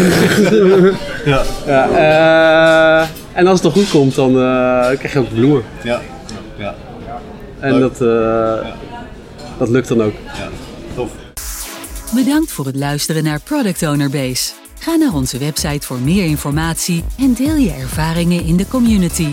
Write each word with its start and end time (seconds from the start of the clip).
ja. 1.24 1.42
Ja, 1.66 1.88
eh, 1.88 3.08
en 3.32 3.46
als 3.46 3.62
het 3.62 3.62
dan 3.62 3.82
goed 3.82 3.90
komt, 3.90 4.14
dan 4.14 4.30
eh, 4.30 4.98
krijg 4.98 5.12
je 5.12 5.18
ook 5.18 5.34
bloemen. 5.34 5.62
Ja. 5.82 6.00
Ja. 6.58 6.74
En 7.60 7.72
Leuk. 7.72 7.80
dat, 7.80 8.08
eh, 8.08 8.66
dat 9.58 9.68
lukt 9.68 9.88
dan 9.88 10.02
ook. 10.02 10.12
Ja. 10.24 10.48
Tof. 10.94 11.10
Bedankt 12.14 12.52
voor 12.52 12.66
het 12.66 12.76
luisteren 12.76 13.24
naar 13.24 13.40
Product 13.44 13.82
Owner 13.82 14.10
Base. 14.10 14.52
Ga 14.78 14.96
naar 14.96 15.14
onze 15.14 15.38
website 15.38 15.86
voor 15.86 15.98
meer 15.98 16.24
informatie 16.24 17.04
en 17.18 17.34
deel 17.34 17.56
je 17.56 17.70
ervaringen 17.70 18.44
in 18.44 18.56
de 18.56 18.68
community. 18.68 19.28